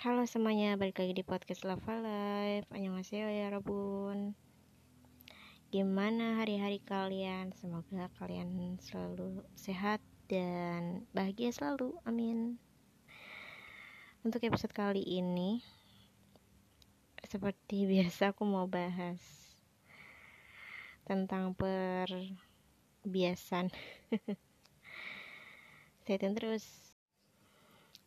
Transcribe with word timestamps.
Halo 0.00 0.24
semuanya, 0.24 0.80
balik 0.80 0.96
lagi 0.96 1.12
di 1.12 1.20
podcast 1.20 1.60
Lava 1.68 2.00
Life. 2.00 2.64
Annyeonghaseyo 2.72 3.28
ya 3.28 3.52
Rabun 3.52 4.32
Gimana 5.68 6.40
hari-hari 6.40 6.80
kalian? 6.80 7.52
Semoga 7.52 8.08
kalian 8.16 8.80
selalu 8.80 9.44
sehat 9.60 10.00
dan 10.24 11.04
bahagia 11.12 11.52
selalu, 11.52 12.00
amin. 12.08 12.56
Untuk 14.24 14.40
episode 14.40 14.72
kali 14.72 15.04
ini 15.04 15.60
Seperti 17.20 17.84
biasa 17.92 18.32
aku 18.32 18.48
mau 18.48 18.64
bahas 18.64 19.20
Tentang 21.04 21.52
perbiasan. 21.52 23.68
Stay 26.00 26.16
tune 26.16 26.32
terus 26.32 26.89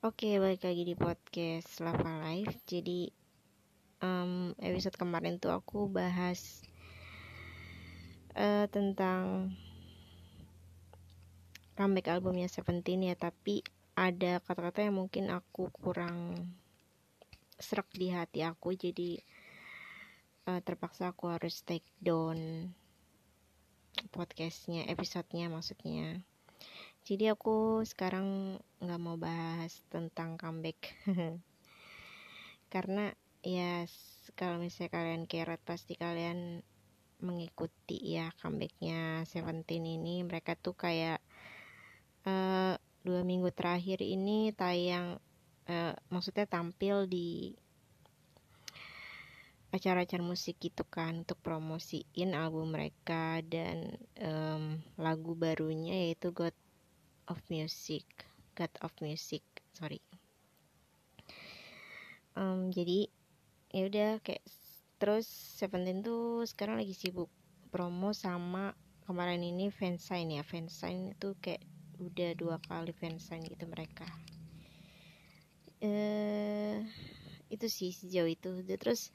Oke, 0.04 0.35
balik 0.35 0.67
lagi 0.67 0.83
di 0.83 0.99
podcast 0.99 1.79
Lava 1.79 2.27
Life. 2.27 2.67
Jadi 2.67 3.07
um, 4.03 4.52
episode 4.59 4.99
kemarin 4.99 5.39
tuh 5.39 5.55
aku 5.55 5.88
bahas 5.88 6.59
uh, 8.35 8.67
tentang 8.67 9.55
comeback 11.80 12.11
albumnya 12.11 12.52
Seventeen 12.52 13.08
ya, 13.08 13.16
tapi 13.16 13.63
ada 13.95 14.44
kata-kata 14.44 14.84
yang 14.84 14.99
mungkin 14.99 15.31
aku 15.31 15.71
kurang 15.71 16.52
serak 17.55 17.88
di 17.95 18.11
hati 18.11 18.44
aku, 18.44 18.75
jadi 18.75 19.23
uh, 20.52 20.59
terpaksa 20.67 21.16
aku 21.16 21.31
harus 21.31 21.63
take 21.63 21.88
down 22.03 22.75
podcastnya, 24.11 24.83
episodenya 24.83 25.47
maksudnya 25.47 26.27
jadi 27.03 27.35
aku 27.35 27.84
sekarang 27.84 28.55
nggak 28.80 29.02
mau 29.03 29.20
bahas 29.20 29.84
tentang 29.91 30.39
comeback. 30.39 30.95
Karena 32.73 33.11
ya 33.44 33.84
kalau 34.39 34.55
misalnya 34.55 34.95
kalian 34.95 35.23
keret 35.28 35.59
pasti 35.67 36.00
kalian 36.00 36.63
mengikuti 37.19 38.00
ya 38.16 38.31
comebacknya 38.39 39.28
Seventeen 39.28 39.83
ini. 39.83 40.23
Mereka 40.23 40.55
tuh 40.55 40.80
kayak 40.80 41.19
uh, 42.23 42.80
dua 43.03 43.22
minggu 43.28 43.52
terakhir 43.52 44.00
ini 44.00 44.56
tayang 44.56 45.19
uh, 45.67 45.94
maksudnya 46.08 46.47
tampil 46.47 47.03
di 47.03 47.52
acara-acara 49.75 50.22
musik 50.22 50.61
gitu 50.61 50.85
kan 50.85 51.25
untuk 51.25 51.41
promosiin 51.41 52.38
album 52.38 52.78
mereka 52.78 53.41
dan 53.41 53.97
um, 54.22 54.78
lagu 55.02 55.33
barunya 55.33 56.08
yaitu 56.08 56.30
God 56.30 56.53
of 57.27 57.39
Music 57.47 58.05
God 58.53 58.73
of 58.85 58.93
Music 59.02 59.41
sorry. 59.73 60.02
Um, 62.33 62.73
jadi 62.73 63.09
ya 63.73 63.89
udah 63.89 64.11
kayak 64.25 64.41
terus 64.97 65.25
Seventeen 65.29 66.01
tuh 66.01 66.45
sekarang 66.49 66.81
lagi 66.81 66.94
sibuk 66.97 67.29
promo 67.69 68.13
sama 68.13 68.73
kemarin 69.05 69.41
ini 69.41 69.69
fansign 69.69 70.33
ya. 70.33 70.44
Fansign 70.45 71.13
itu 71.13 71.38
kayak 71.41 71.61
udah 72.01 72.33
dua 72.38 72.57
kali 72.66 72.94
fansign 72.94 73.45
gitu 73.45 73.66
mereka. 73.69 74.05
Eh 75.81 76.81
itu 77.53 77.66
sih 77.69 77.94
sejauh 77.94 78.29
itu. 78.29 78.66
Terus 78.66 79.13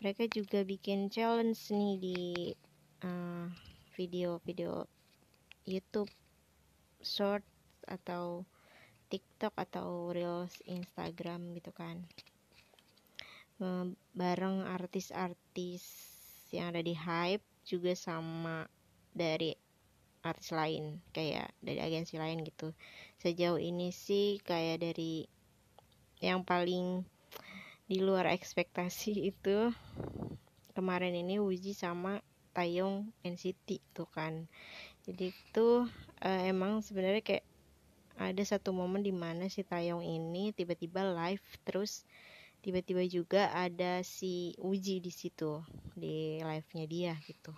mereka 0.00 0.28
juga 0.28 0.62
bikin 0.62 1.08
challenge 1.08 1.72
nih 1.72 1.94
di 1.98 2.18
uh, 3.04 3.48
video 3.96 4.38
video 4.44 4.84
YouTube 5.64 6.08
short 7.02 7.44
atau 7.88 8.44
TikTok 9.08 9.56
atau 9.56 10.12
Reels 10.12 10.52
Instagram 10.68 11.56
gitu 11.56 11.72
kan. 11.72 12.04
Bareng 14.12 14.68
artis-artis 14.68 15.82
yang 16.52 16.72
ada 16.72 16.84
di 16.84 16.94
Hype 16.94 17.44
juga 17.64 17.92
sama 17.96 18.64
dari 19.12 19.52
artis 20.22 20.50
lain 20.50 21.00
kayak 21.14 21.54
dari 21.64 21.80
agensi 21.80 22.20
lain 22.20 22.44
gitu. 22.44 22.76
Sejauh 23.18 23.58
ini 23.58 23.90
sih 23.94 24.38
kayak 24.44 24.84
dari 24.84 25.24
yang 26.18 26.42
paling 26.42 27.06
di 27.88 28.04
luar 28.04 28.28
ekspektasi 28.28 29.16
itu 29.32 29.72
kemarin 30.76 31.16
ini 31.16 31.40
Wuji 31.40 31.72
sama 31.72 32.20
Taeyong 32.52 33.14
NCT 33.22 33.80
tuh 33.94 34.08
kan. 34.10 34.50
Jadi 35.06 35.30
itu 35.32 35.68
uh, 36.22 36.42
emang 36.46 36.80
sebenarnya 36.82 37.22
kayak 37.22 37.44
ada 38.18 38.42
satu 38.42 38.74
momen 38.74 39.06
di 39.06 39.14
mana 39.14 39.46
si 39.46 39.62
Taeyong 39.62 40.02
ini 40.02 40.50
tiba-tiba 40.50 41.06
live 41.06 41.44
terus 41.62 42.02
tiba-tiba 42.58 43.06
juga 43.06 43.54
ada 43.54 44.02
si 44.02 44.58
Uji 44.58 44.98
di 44.98 45.12
situ 45.14 45.62
di 45.94 46.42
live-nya 46.42 46.84
dia 46.90 47.14
gitu. 47.22 47.54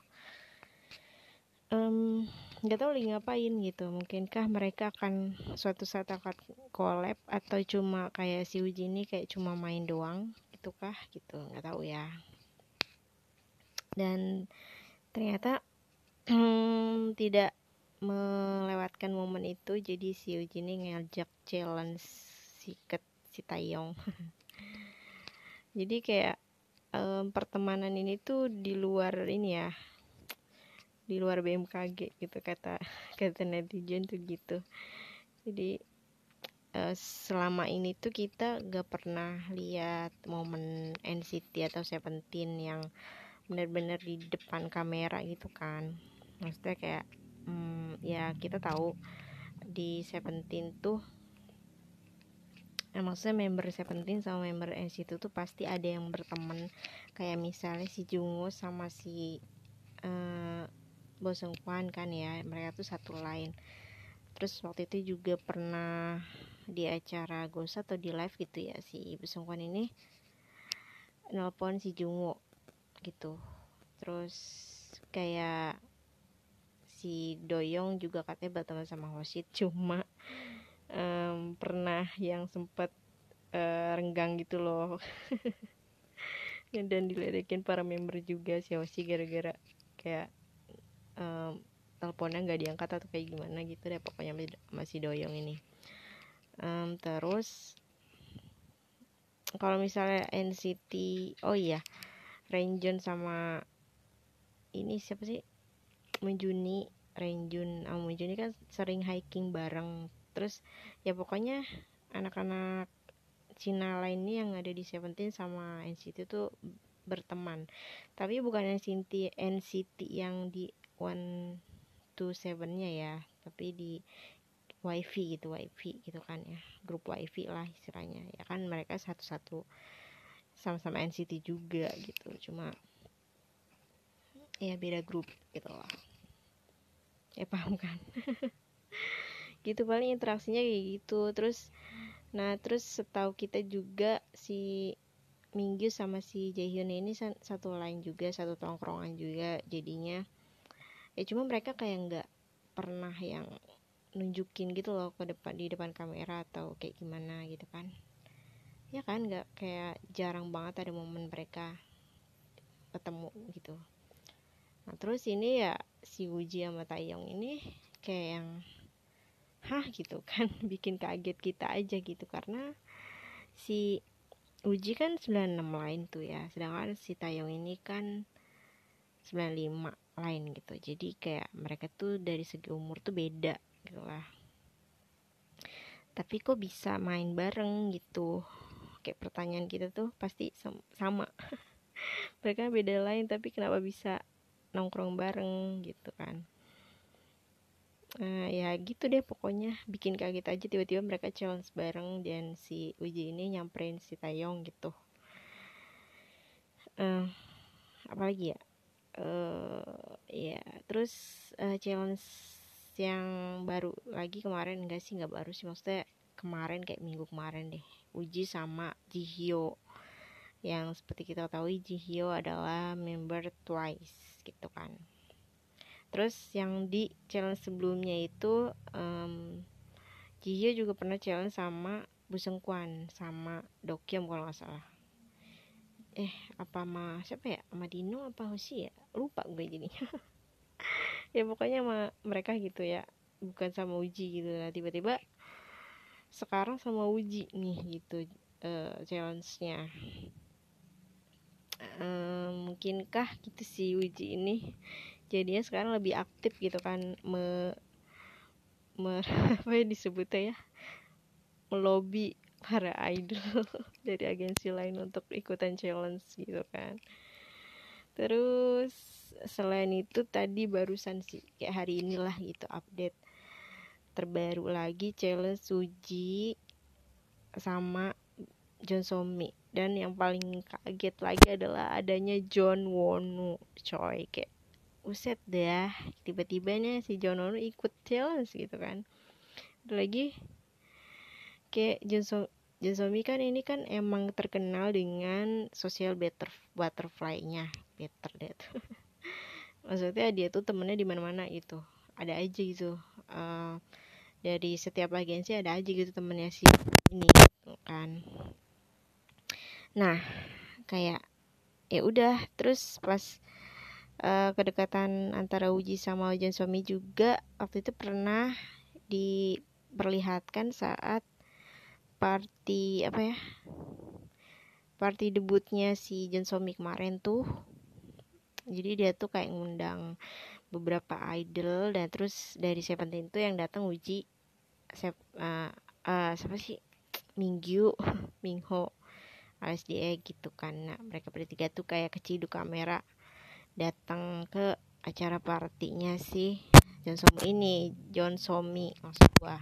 Nggak 2.61 2.77
um, 2.77 2.83
tahu 2.83 2.91
lagi 2.93 3.07
ngapain 3.09 3.53
gitu. 3.65 3.85
Mungkinkah 3.89 4.45
mereka 4.53 4.93
akan 4.93 5.39
suatu 5.57 5.89
saat 5.89 6.11
akan 6.13 6.37
collab 6.75 7.17
atau 7.25 7.59
cuma 7.65 8.13
kayak 8.13 8.45
si 8.45 8.61
Uji 8.61 8.91
ini 8.91 9.09
kayak 9.09 9.33
cuma 9.33 9.57
main 9.57 9.89
doang 9.89 10.37
gitu 10.53 10.77
kah? 10.77 10.97
Gitu 11.09 11.41
nggak 11.41 11.65
tahu 11.65 11.81
ya. 11.87 12.05
Dan 13.97 14.45
ternyata 15.17 15.65
hmm, 16.29 17.15
tidak 17.21 17.57
melewatkan 18.01 19.13
momen 19.13 19.45
itu 19.45 19.77
jadi 19.77 20.17
si 20.17 20.41
Uji 20.41 20.65
ini 20.65 20.93
ngajak 20.93 21.29
challenge 21.45 22.01
si 22.61 22.77
Ket 22.89 23.05
si 23.29 23.45
Tayong 23.45 23.93
jadi 25.79 25.97
kayak 26.01 26.37
um, 26.97 27.31
pertemanan 27.31 27.95
ini 27.95 28.19
tuh 28.19 28.51
di 28.51 28.75
luar 28.75 29.15
ini 29.29 29.51
ya 29.55 29.71
di 31.11 31.19
luar 31.19 31.43
BMKG 31.43 32.23
gitu 32.23 32.39
kata 32.39 32.79
kata 33.19 33.43
netizen 33.43 34.07
tuh 34.07 34.23
gitu. 34.23 34.63
Jadi 35.43 35.83
uh, 36.79 36.95
selama 36.95 37.67
ini 37.67 37.99
tuh 37.99 38.15
kita 38.15 38.63
gak 38.63 38.87
pernah 38.87 39.43
lihat 39.51 40.15
momen 40.31 40.95
NCT 41.03 41.67
atau 41.67 41.83
Seventeen 41.83 42.55
yang 42.63 42.87
benar-benar 43.51 43.99
di 43.99 44.23
depan 44.31 44.71
kamera 44.71 45.19
gitu 45.27 45.51
kan. 45.51 45.99
Maksudnya 46.39 46.79
kayak 46.79 47.05
hmm, 47.47 48.03
ya 48.05 48.35
kita 48.37 48.59
tahu 48.59 48.97
di 49.65 50.03
Seventeen 50.05 50.75
tuh 50.81 51.01
Nah, 52.91 53.07
maksudnya 53.07 53.47
member 53.47 53.71
Seventeen 53.71 54.19
sama 54.19 54.51
member 54.51 54.75
NCT 54.75 55.23
tuh 55.23 55.31
pasti 55.31 55.63
ada 55.63 55.87
yang 55.87 56.11
berteman. 56.11 56.67
Kayak 57.15 57.39
misalnya 57.39 57.87
si 57.87 58.03
Jungwoo 58.03 58.51
sama 58.51 58.91
si 58.91 59.39
uh, 60.03 60.67
Bo 61.21 61.37
Seung 61.37 61.55
Kwan 61.61 61.93
kan 61.93 62.09
ya 62.09 62.41
mereka 62.49 62.81
tuh 62.81 62.87
satu 62.89 63.13
lain 63.13 63.53
terus 64.33 64.57
waktu 64.65 64.89
itu 64.89 65.17
juga 65.17 65.37
pernah 65.37 66.17
di 66.65 66.89
acara 66.89 67.45
Ghost 67.53 67.77
atau 67.77 68.01
di 68.01 68.09
live 68.09 68.33
gitu 68.41 68.73
ya 68.73 68.77
si 68.81 69.21
Bo 69.21 69.29
Seung 69.29 69.45
Kwan 69.45 69.61
ini 69.61 69.93
nelpon 71.31 71.77
si 71.77 71.93
Jungwoo 71.93 72.41
gitu. 73.05 73.37
Terus 74.01 74.35
kayak 75.13 75.77
si 77.01 77.41
Doyong 77.41 77.97
juga 77.97 78.21
katanya 78.21 78.61
berteman 78.61 78.85
sama 78.85 79.09
Hoshit 79.17 79.49
cuma 79.57 80.05
um, 80.93 81.57
pernah 81.57 82.05
yang 82.21 82.45
sempat 82.53 82.93
uh, 83.57 83.97
renggang 83.97 84.37
gitu 84.37 84.61
loh. 84.61 85.01
Dan 86.71 87.09
diledekin 87.09 87.65
para 87.65 87.81
member 87.81 88.21
juga 88.21 88.61
si 88.61 88.77
Hoshi 88.77 89.09
gara-gara 89.09 89.57
kayak 89.97 90.29
um, 91.17 91.65
teleponnya 91.99 92.45
nggak 92.45 92.61
diangkat 92.69 92.89
atau 93.01 93.09
kayak 93.09 93.33
gimana 93.33 93.65
gitu 93.65 93.85
deh 93.89 94.01
pokoknya 94.05 94.37
masih 94.71 95.01
doyong 95.01 95.33
ini. 95.33 95.65
Um, 96.61 97.01
terus 97.01 97.81
kalau 99.57 99.81
misalnya 99.81 100.29
NCT 100.31 100.93
oh 101.43 101.57
iya 101.57 101.81
Renjun 102.53 103.03
sama 103.03 103.65
ini 104.71 105.03
siapa 105.03 105.27
sih 105.27 105.43
Menjuni 106.21 106.85
Renjun. 107.17 107.89
Sama 107.89 108.01
Menjuni 108.05 108.37
kan 108.37 108.53
sering 108.69 109.01
hiking 109.01 109.53
bareng. 109.53 110.13
Terus 110.37 110.61
ya 111.03 111.17
pokoknya 111.17 111.65
anak-anak 112.13 112.89
Cina 113.61 114.01
lainnya 114.01 114.45
yang 114.45 114.57
ada 114.57 114.73
di 114.73 114.85
Seventeen 114.85 115.33
sama 115.33 115.85
NCT 115.85 116.25
itu 116.25 116.49
berteman. 117.05 117.69
Tapi 118.17 118.41
bukan 118.41 118.77
NCT 118.77 119.37
NCT 119.37 119.99
yang 120.09 120.49
di 120.49 120.73
one 121.01 121.57
to 122.17 122.37
sevennya 122.37 122.89
ya 122.93 123.15
tapi 123.41 123.73
di 123.73 123.93
wifi 124.85 125.37
gitu 125.37 125.57
wifi 125.57 126.01
gitu 126.05 126.21
kan 126.25 126.41
ya. 126.45 126.61
Grup 126.85 127.09
wifi 127.09 127.49
lah 127.49 127.69
istilahnya. 127.69 128.29
Ya 128.37 128.45
kan 128.49 128.65
mereka 128.65 128.97
satu-satu 128.97 129.65
sama-sama 130.57 131.01
NCT 131.05 131.41
juga 131.45 131.89
gitu. 132.01 132.33
Cuma 132.49 132.73
ya 134.61 134.77
beda 134.77 135.01
grup 135.01 135.25
gitu 135.57 135.73
loh 135.73 136.10
ya 137.41 137.49
paham 137.49 137.81
kan? 137.81 137.97
Gitu 139.67 139.89
paling 139.89 140.13
interaksinya 140.13 140.61
kayak 140.61 140.85
gitu. 141.01 141.33
Terus 141.33 141.73
nah 142.37 142.55
terus 142.61 142.85
setahu 142.85 143.33
kita 143.35 143.65
juga 143.65 144.21
si 144.37 144.93
Minggu 145.51 145.91
sama 145.91 146.23
si 146.23 146.55
Jaehyun 146.55 146.95
ini 146.95 147.11
satu 147.19 147.75
lain 147.75 148.07
juga 148.07 148.31
satu 148.31 148.55
tongkrongan 148.55 149.19
juga 149.19 149.59
jadinya. 149.67 150.23
Ya 151.19 151.23
cuma 151.27 151.43
mereka 151.43 151.75
kayak 151.75 151.99
nggak 152.07 152.29
pernah 152.79 153.11
yang 153.19 153.51
nunjukin 154.15 154.75
gitu 154.79 154.95
loh 154.95 155.11
ke 155.19 155.27
depan 155.27 155.59
di 155.59 155.67
depan 155.67 155.91
kamera 155.91 156.47
atau 156.47 156.79
kayak 156.79 157.03
gimana 157.03 157.43
gitu 157.51 157.67
kan. 157.75 157.91
Ya 158.95 159.03
kan 159.03 159.27
nggak 159.27 159.51
kayak 159.59 159.99
jarang 160.15 160.55
banget 160.55 160.87
ada 160.87 160.93
momen 160.95 161.27
mereka 161.27 161.75
ketemu 162.95 163.35
gitu. 163.51 163.75
Nah 164.87 164.95
terus 165.03 165.27
ini 165.27 165.67
ya 165.67 165.75
si 166.01 166.27
Uji 166.27 166.65
sama 166.65 166.89
Taeyong 166.89 167.29
ini 167.29 167.61
kayak 168.01 168.27
yang 168.41 168.49
hah? 169.69 169.85
gitu 169.93 170.25
kan. 170.25 170.49
Bikin 170.71 170.97
kaget 170.97 171.39
kita 171.39 171.71
aja 171.71 171.97
gitu. 172.01 172.25
Karena 172.27 172.73
si 173.57 174.01
Uji 174.61 174.93
kan 174.93 175.17
96 175.17 175.61
lain 175.61 176.01
tuh 176.09 176.25
ya. 176.25 176.49
Sedangkan 176.53 176.97
si 176.97 177.17
Taeyong 177.17 177.53
ini 177.53 177.81
kan 177.81 178.29
95 179.25 179.97
lain 180.21 180.43
gitu. 180.57 180.75
Jadi 180.77 181.09
kayak 181.17 181.49
mereka 181.57 181.89
tuh 181.89 182.21
dari 182.21 182.45
segi 182.45 182.73
umur 182.73 183.01
tuh 183.01 183.17
beda 183.17 183.57
gitu 183.85 184.01
lah. 184.05 184.25
Tapi 186.13 186.37
kok 186.43 186.61
bisa 186.61 187.01
main 187.01 187.33
bareng 187.33 187.95
gitu? 187.95 188.45
Kayak 189.01 189.21
pertanyaan 189.25 189.65
kita 189.71 189.89
tuh 189.89 190.13
pasti 190.21 190.53
sama. 190.53 191.25
Mereka 192.45 192.73
beda 192.73 193.01
lain 193.05 193.29
tapi 193.29 193.53
kenapa 193.53 193.81
bisa 193.81 194.21
nongkrong 194.71 195.19
bareng 195.19 195.83
gitu 195.83 196.11
kan. 196.15 196.47
Uh, 198.19 198.51
ya 198.51 198.75
gitu 198.79 199.07
deh 199.07 199.23
pokoknya. 199.23 199.79
Bikin 199.87 200.19
kaget 200.19 200.47
aja 200.51 200.67
tiba-tiba 200.67 201.03
mereka 201.03 201.31
challenge 201.31 201.71
bareng 201.79 202.27
dan 202.27 202.59
si 202.59 202.99
Uji 202.99 203.31
ini 203.31 203.55
nyamperin 203.55 204.03
si 204.03 204.19
Tayong 204.19 204.67
gitu. 204.67 204.91
Uh, 206.99 207.31
apalagi 208.11 208.55
ya? 208.55 208.61
Uh, 209.19 210.19
ya 210.31 210.63
terus 210.87 211.13
uh, 211.59 211.75
challenge 211.79 212.23
yang 212.95 213.25
baru 213.67 213.91
lagi 214.11 214.43
kemarin 214.43 214.87
enggak 214.87 215.03
sih 215.03 215.15
nggak 215.19 215.31
baru 215.31 215.51
sih. 215.55 215.71
Maksudnya 215.71 216.03
kemarin 216.35 216.83
kayak 216.83 217.03
minggu 217.03 217.31
kemarin 217.31 217.71
deh. 217.71 217.85
Uji 218.11 218.43
sama 218.43 218.91
Jihyo 219.07 219.79
yang 220.67 220.93
seperti 220.93 221.31
kita 221.31 221.47
tahu 221.47 221.71
Jihyo 221.79 222.35
adalah 222.35 222.93
member 222.99 223.49
Twice 223.63 224.30
gitu 224.51 224.69
kan. 224.75 224.91
Terus 226.11 226.35
yang 226.51 226.91
di 226.91 227.15
challenge 227.31 227.63
sebelumnya 227.63 228.19
itu 228.19 228.75
um, 228.95 229.63
Jihyo 230.43 230.75
juga 230.75 230.93
pernah 230.99 231.21
challenge 231.21 231.55
sama 231.55 232.03
Busengkwan 232.27 233.11
sama 233.15 233.63
Dokyom 233.87 234.27
kalau 234.27 234.47
nggak 234.47 234.59
salah. 234.59 234.85
Eh 236.19 236.35
apa 236.59 236.83
sama 236.83 237.23
siapa 237.23 237.47
ya? 237.55 237.61
Sama 237.71 237.87
Dino 237.87 238.27
apa 238.27 238.51
Hoshi 238.51 238.91
ya? 238.91 238.93
Lupa 239.15 239.47
gue 239.47 239.65
jadinya. 239.67 239.95
Ya 241.31 241.47
pokoknya 241.47 241.87
sama 241.87 241.99
mereka 242.27 242.59
gitu 242.59 242.83
ya. 242.83 243.07
Bukan 243.39 243.71
sama 243.71 244.03
Uji 244.03 244.43
gitu 244.43 244.51
nah 244.51 244.75
tiba-tiba 244.75 245.23
sekarang 246.31 246.83
sama 246.83 247.07
Uji 247.07 247.47
nih 247.55 247.79
gitu 247.87 248.27
uh, 248.67 248.99
challenge-nya 249.07 249.87
mungkinkah 252.51 253.29
gitu 253.45 253.63
si 253.65 253.85
Uji 253.97 254.41
ini 254.41 254.73
jadinya 255.31 255.63
sekarang 255.63 255.95
lebih 255.95 256.19
aktif 256.19 256.59
gitu 256.59 256.77
kan? 256.83 257.15
Me, 257.23 257.73
me 258.99 259.21
apa 259.61 259.71
ya 259.71 259.85
disebutnya 259.87 260.53
ya? 260.53 260.57
Melobi 261.71 262.35
para 262.61 262.93
idol 263.09 263.65
dari 264.07 264.25
agensi 264.27 264.75
lain 264.75 264.99
untuk 265.01 265.25
ikutan 265.31 265.79
challenge 265.79 266.27
gitu 266.35 266.67
kan. 266.75 266.99
Terus 268.19 268.93
selain 269.49 269.89
itu 269.95 270.27
tadi 270.29 270.69
barusan 270.69 271.25
sih 271.25 271.41
kayak 271.57 271.85
hari 271.85 272.05
inilah 272.05 272.37
gitu 272.43 272.69
update 272.69 273.17
terbaru 274.13 274.69
lagi 274.69 275.17
challenge 275.17 275.63
Suji 275.63 276.59
sama 277.57 278.13
John 278.85 279.07
Somi 279.07 279.60
dan 279.71 279.95
yang 279.95 280.19
paling 280.19 280.67
kaget 280.67 281.17
lagi 281.23 281.47
adalah 281.55 281.95
adanya 281.95 282.39
John 282.51 282.91
Wonu 282.91 283.59
coy. 283.79 284.27
Kayak 284.31 284.51
uset 285.07 285.39
dah 285.47 285.91
tiba-tiba 286.27 286.77
nih 286.77 287.03
si 287.07 287.17
John 287.17 287.39
Wonu 287.39 287.59
ikut 287.59 287.95
challenge 288.03 288.51
gitu 288.55 288.77
kan. 288.77 289.07
Ada 289.87 289.95
lagi 289.95 290.35
kayak 291.71 292.03
John, 292.03 292.27
so 292.27 292.39
John 292.83 292.99
Somi 292.99 293.23
kan 293.23 293.39
ini 293.39 293.63
kan 293.63 293.87
emang 293.87 294.35
terkenal 294.35 294.91
dengan 294.91 295.71
social 295.71 296.19
butter 296.19 296.51
butterfly-nya 296.75 297.71
better 297.95 298.33
that 298.41 298.59
maksudnya 299.87 300.33
dia 300.35 300.47
tuh 300.51 300.67
temennya 300.67 300.99
di 300.99 301.07
mana-mana 301.07 301.47
gitu. 301.47 301.81
Ada 302.19 302.37
aja 302.37 302.61
gitu. 302.61 303.01
Uh, 303.31 303.81
dari 304.41 304.81
setiap 304.81 305.13
agensi 305.13 305.53
ada 305.53 305.77
aja 305.77 305.87
gitu 305.87 306.11
temennya 306.17 306.49
si 306.49 306.65
ini 307.13 307.29
kan 307.85 308.25
nah 309.97 310.19
kayak 310.87 311.23
ya 311.91 312.01
udah 312.07 312.39
terus 312.55 313.03
pas 313.03 313.43
uh, 314.23 314.55
kedekatan 314.55 315.35
antara 315.35 315.75
Uji 315.75 315.99
sama 315.99 316.31
Ujian 316.31 316.55
suami 316.55 316.87
juga 316.87 317.43
waktu 317.59 317.83
itu 317.83 317.91
pernah 317.91 318.55
diperlihatkan 319.11 320.71
saat 320.71 321.27
party 322.23 323.03
apa 323.09 323.35
ya 323.35 323.37
party 325.01 325.33
debutnya 325.33 325.97
si 325.97 326.29
Jen 326.29 326.45
Somi 326.45 326.77
kemarin 326.77 327.17
tuh. 327.25 327.49
Jadi 328.69 329.01
dia 329.01 329.17
tuh 329.17 329.33
kayak 329.33 329.49
ngundang 329.49 330.21
beberapa 330.69 331.17
idol 331.35 331.97
dan 331.97 332.13
terus 332.13 332.55
dari 332.61 332.85
Seventeen 332.85 333.33
itu 333.33 333.41
yang 333.41 333.57
datang 333.57 333.89
uji 333.89 334.29
sep, 334.93 335.17
uh, 335.41 335.73
uh, 336.05 336.33
siapa 336.37 336.61
sih? 336.61 336.77
Minggu 337.41 337.97
Mingho 338.45 338.93
alias 339.61 339.85
dia 339.85 340.17
gitu 340.17 340.49
kan. 340.53 340.73
Nah 340.73 340.99
mereka 341.01 341.29
bertiga 341.29 341.69
tuh 341.69 341.85
kayak 341.85 342.17
keciduk 342.17 342.53
kamera 342.53 343.05
datang 343.77 344.49
ke 344.49 344.77
acara 345.01 345.41
partinya 345.41 346.17
si 346.21 346.61
John 347.05 347.17
Somi 347.17 347.41
ini. 347.53 347.77
John 348.13 348.37
Somi 348.37 348.93
maksud 349.01 349.31
gua. 349.41 349.57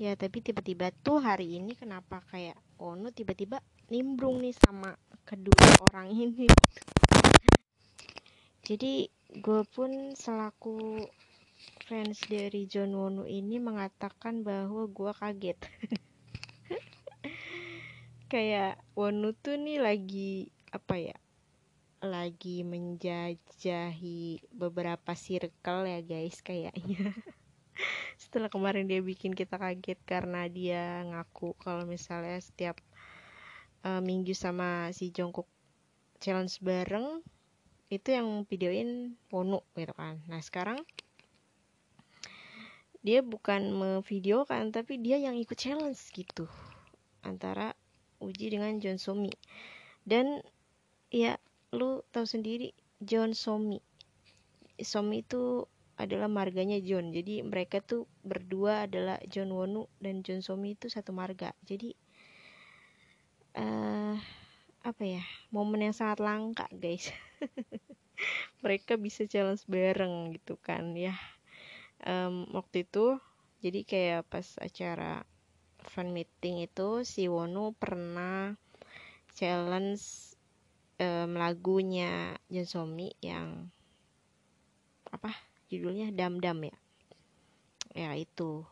Ya 0.00 0.18
tapi 0.18 0.42
tiba-tiba 0.42 0.90
tuh 0.90 1.22
hari 1.22 1.62
ini 1.62 1.78
kenapa 1.78 2.24
kayak 2.26 2.58
Ono 2.82 3.14
tiba-tiba 3.14 3.62
nimbrung 3.86 4.42
nih 4.42 4.50
sama 4.50 4.98
kedua 5.22 5.86
orang 5.86 6.10
ini? 6.10 6.50
Jadi 8.66 9.06
gue 9.38 9.62
pun 9.70 10.18
selaku 10.18 10.98
fans 11.86 12.22
dari 12.26 12.66
John 12.70 12.94
Wonu 12.94 13.28
ini 13.28 13.58
mengatakan 13.58 14.46
bahwa 14.46 14.86
gue 14.88 15.12
kaget. 15.12 15.58
Kayak 18.32 18.80
Wonu 18.96 19.36
tuh 19.36 19.60
nih 19.60 19.82
lagi 19.82 20.48
apa 20.72 20.96
ya 20.96 21.16
lagi 22.02 22.66
menjajahi 22.66 24.50
beberapa 24.50 25.14
circle 25.14 25.86
ya 25.86 26.02
guys 26.02 26.42
kayaknya. 26.42 27.14
Setelah 28.22 28.50
kemarin 28.50 28.90
dia 28.90 28.98
bikin 28.98 29.38
kita 29.38 29.54
kaget 29.54 30.02
karena 30.02 30.50
dia 30.50 31.06
ngaku 31.06 31.54
kalau 31.62 31.86
misalnya 31.86 32.42
setiap 32.42 32.82
uh, 33.86 34.02
minggu 34.02 34.34
sama 34.34 34.90
si 34.90 35.14
Jongkok 35.14 35.46
challenge 36.18 36.58
bareng 36.58 37.22
itu 37.92 38.08
yang 38.10 38.42
videoin 38.50 39.14
Wonu 39.30 39.62
gitu 39.78 39.94
kan. 39.94 40.18
Nah 40.26 40.42
sekarang 40.42 40.82
dia 43.02 43.20
bukan 43.20 43.74
memvideokan 43.74 44.70
tapi 44.70 44.98
dia 45.02 45.18
yang 45.18 45.34
ikut 45.34 45.58
challenge 45.58 46.00
gitu 46.14 46.46
antara 47.22 47.74
Uji 48.22 48.54
dengan 48.54 48.78
John 48.78 49.02
Somi 49.02 49.34
dan 50.06 50.42
ya 51.10 51.38
lu 51.74 52.06
tahu 52.14 52.26
sendiri 52.26 52.70
John 53.02 53.34
Somi 53.34 53.82
Somi 54.82 55.22
itu 55.22 55.66
adalah 56.00 56.26
marganya 56.26 56.82
John. 56.82 57.14
Jadi 57.14 57.44
mereka 57.46 57.78
tuh 57.78 58.10
berdua 58.26 58.90
adalah 58.90 59.22
John 59.30 59.54
Wonu 59.54 59.86
dan 60.02 60.26
John 60.26 60.42
Somi 60.42 60.74
itu 60.74 60.90
satu 60.90 61.14
marga. 61.14 61.54
Jadi 61.62 61.94
uh, 63.54 64.16
apa 64.82 65.02
ya 65.06 65.22
momen 65.54 65.86
yang 65.86 65.94
sangat 65.94 66.18
langka 66.18 66.66
guys. 66.74 67.14
Mereka 68.62 68.98
bisa 68.98 69.26
challenge 69.26 69.66
bareng 69.66 70.34
gitu 70.38 70.54
kan 70.58 70.94
ya 70.94 71.14
um, 72.06 72.46
waktu 72.54 72.86
itu 72.86 73.18
jadi 73.62 73.80
kayak 73.86 74.20
pas 74.26 74.46
acara 74.58 75.22
fan 75.82 76.10
meeting 76.14 76.62
itu 76.62 77.02
si 77.02 77.26
Wonu 77.26 77.74
pernah 77.74 78.54
challenge 79.34 80.34
um, 80.98 81.34
lagunya 81.38 82.38
John 82.50 82.68
Somi 82.68 83.10
yang 83.22 83.70
apa? 85.10 85.34
Judulnya 85.70 86.12
Dam 86.12 86.38
Dam 86.42 86.58
ya? 86.62 86.76
Ya 87.92 88.10
itu. 88.16 88.66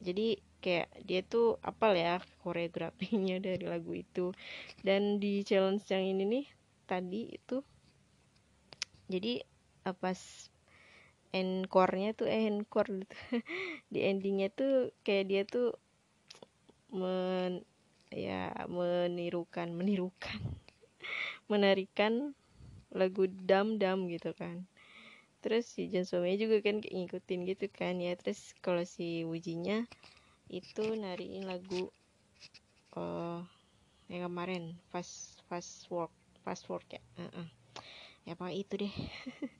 Jadi 0.00 0.40
kayak 0.60 0.88
dia 1.04 1.20
tuh 1.24 1.56
apal 1.60 1.96
ya 1.96 2.20
koreografinya 2.44 3.40
dari 3.46 3.64
lagu 3.64 3.92
itu. 3.92 4.32
Dan 4.80 5.20
di 5.20 5.44
challenge 5.44 5.84
yang 5.92 6.04
ini 6.16 6.24
nih 6.26 6.46
tadi 6.88 7.30
itu 7.30 7.62
jadi 9.10 9.42
pas 9.98 10.49
encore-nya 11.30 12.10
tuh 12.18 12.26
eh 12.26 12.50
encore 12.50 12.90
gitu 12.90 13.16
di 13.92 14.02
endingnya 14.02 14.50
tuh 14.50 14.90
kayak 15.06 15.24
dia 15.30 15.42
tuh 15.46 15.78
men 16.90 17.62
ya 18.10 18.50
menirukan 18.66 19.70
menirukan 19.70 20.38
menarikan 21.50 22.34
lagu 22.90 23.30
dam 23.30 23.78
dam 23.78 24.10
gitu 24.10 24.34
kan. 24.34 24.66
Terus 25.40 25.70
si 25.70 25.88
Jansome 25.88 26.34
juga 26.36 26.60
kan 26.60 26.82
ngikutin 26.82 27.40
gitu 27.46 27.66
kan 27.70 28.02
ya. 28.02 28.18
Terus 28.18 28.52
kalau 28.60 28.82
si 28.82 29.22
Wujinya 29.22 29.86
itu 30.50 30.84
nariin 30.98 31.46
lagu 31.46 31.94
uh, 32.98 33.40
yang 34.10 34.26
kemarin 34.26 34.74
fast 34.90 35.46
fast 35.46 35.86
work 35.88 36.10
fast 36.42 36.66
work 36.66 36.84
ya. 36.90 37.00
Uh 37.14 37.30
-uh. 37.30 37.48
ya 38.26 38.34
apa 38.36 38.52
itu 38.52 38.74
deh 38.84 38.90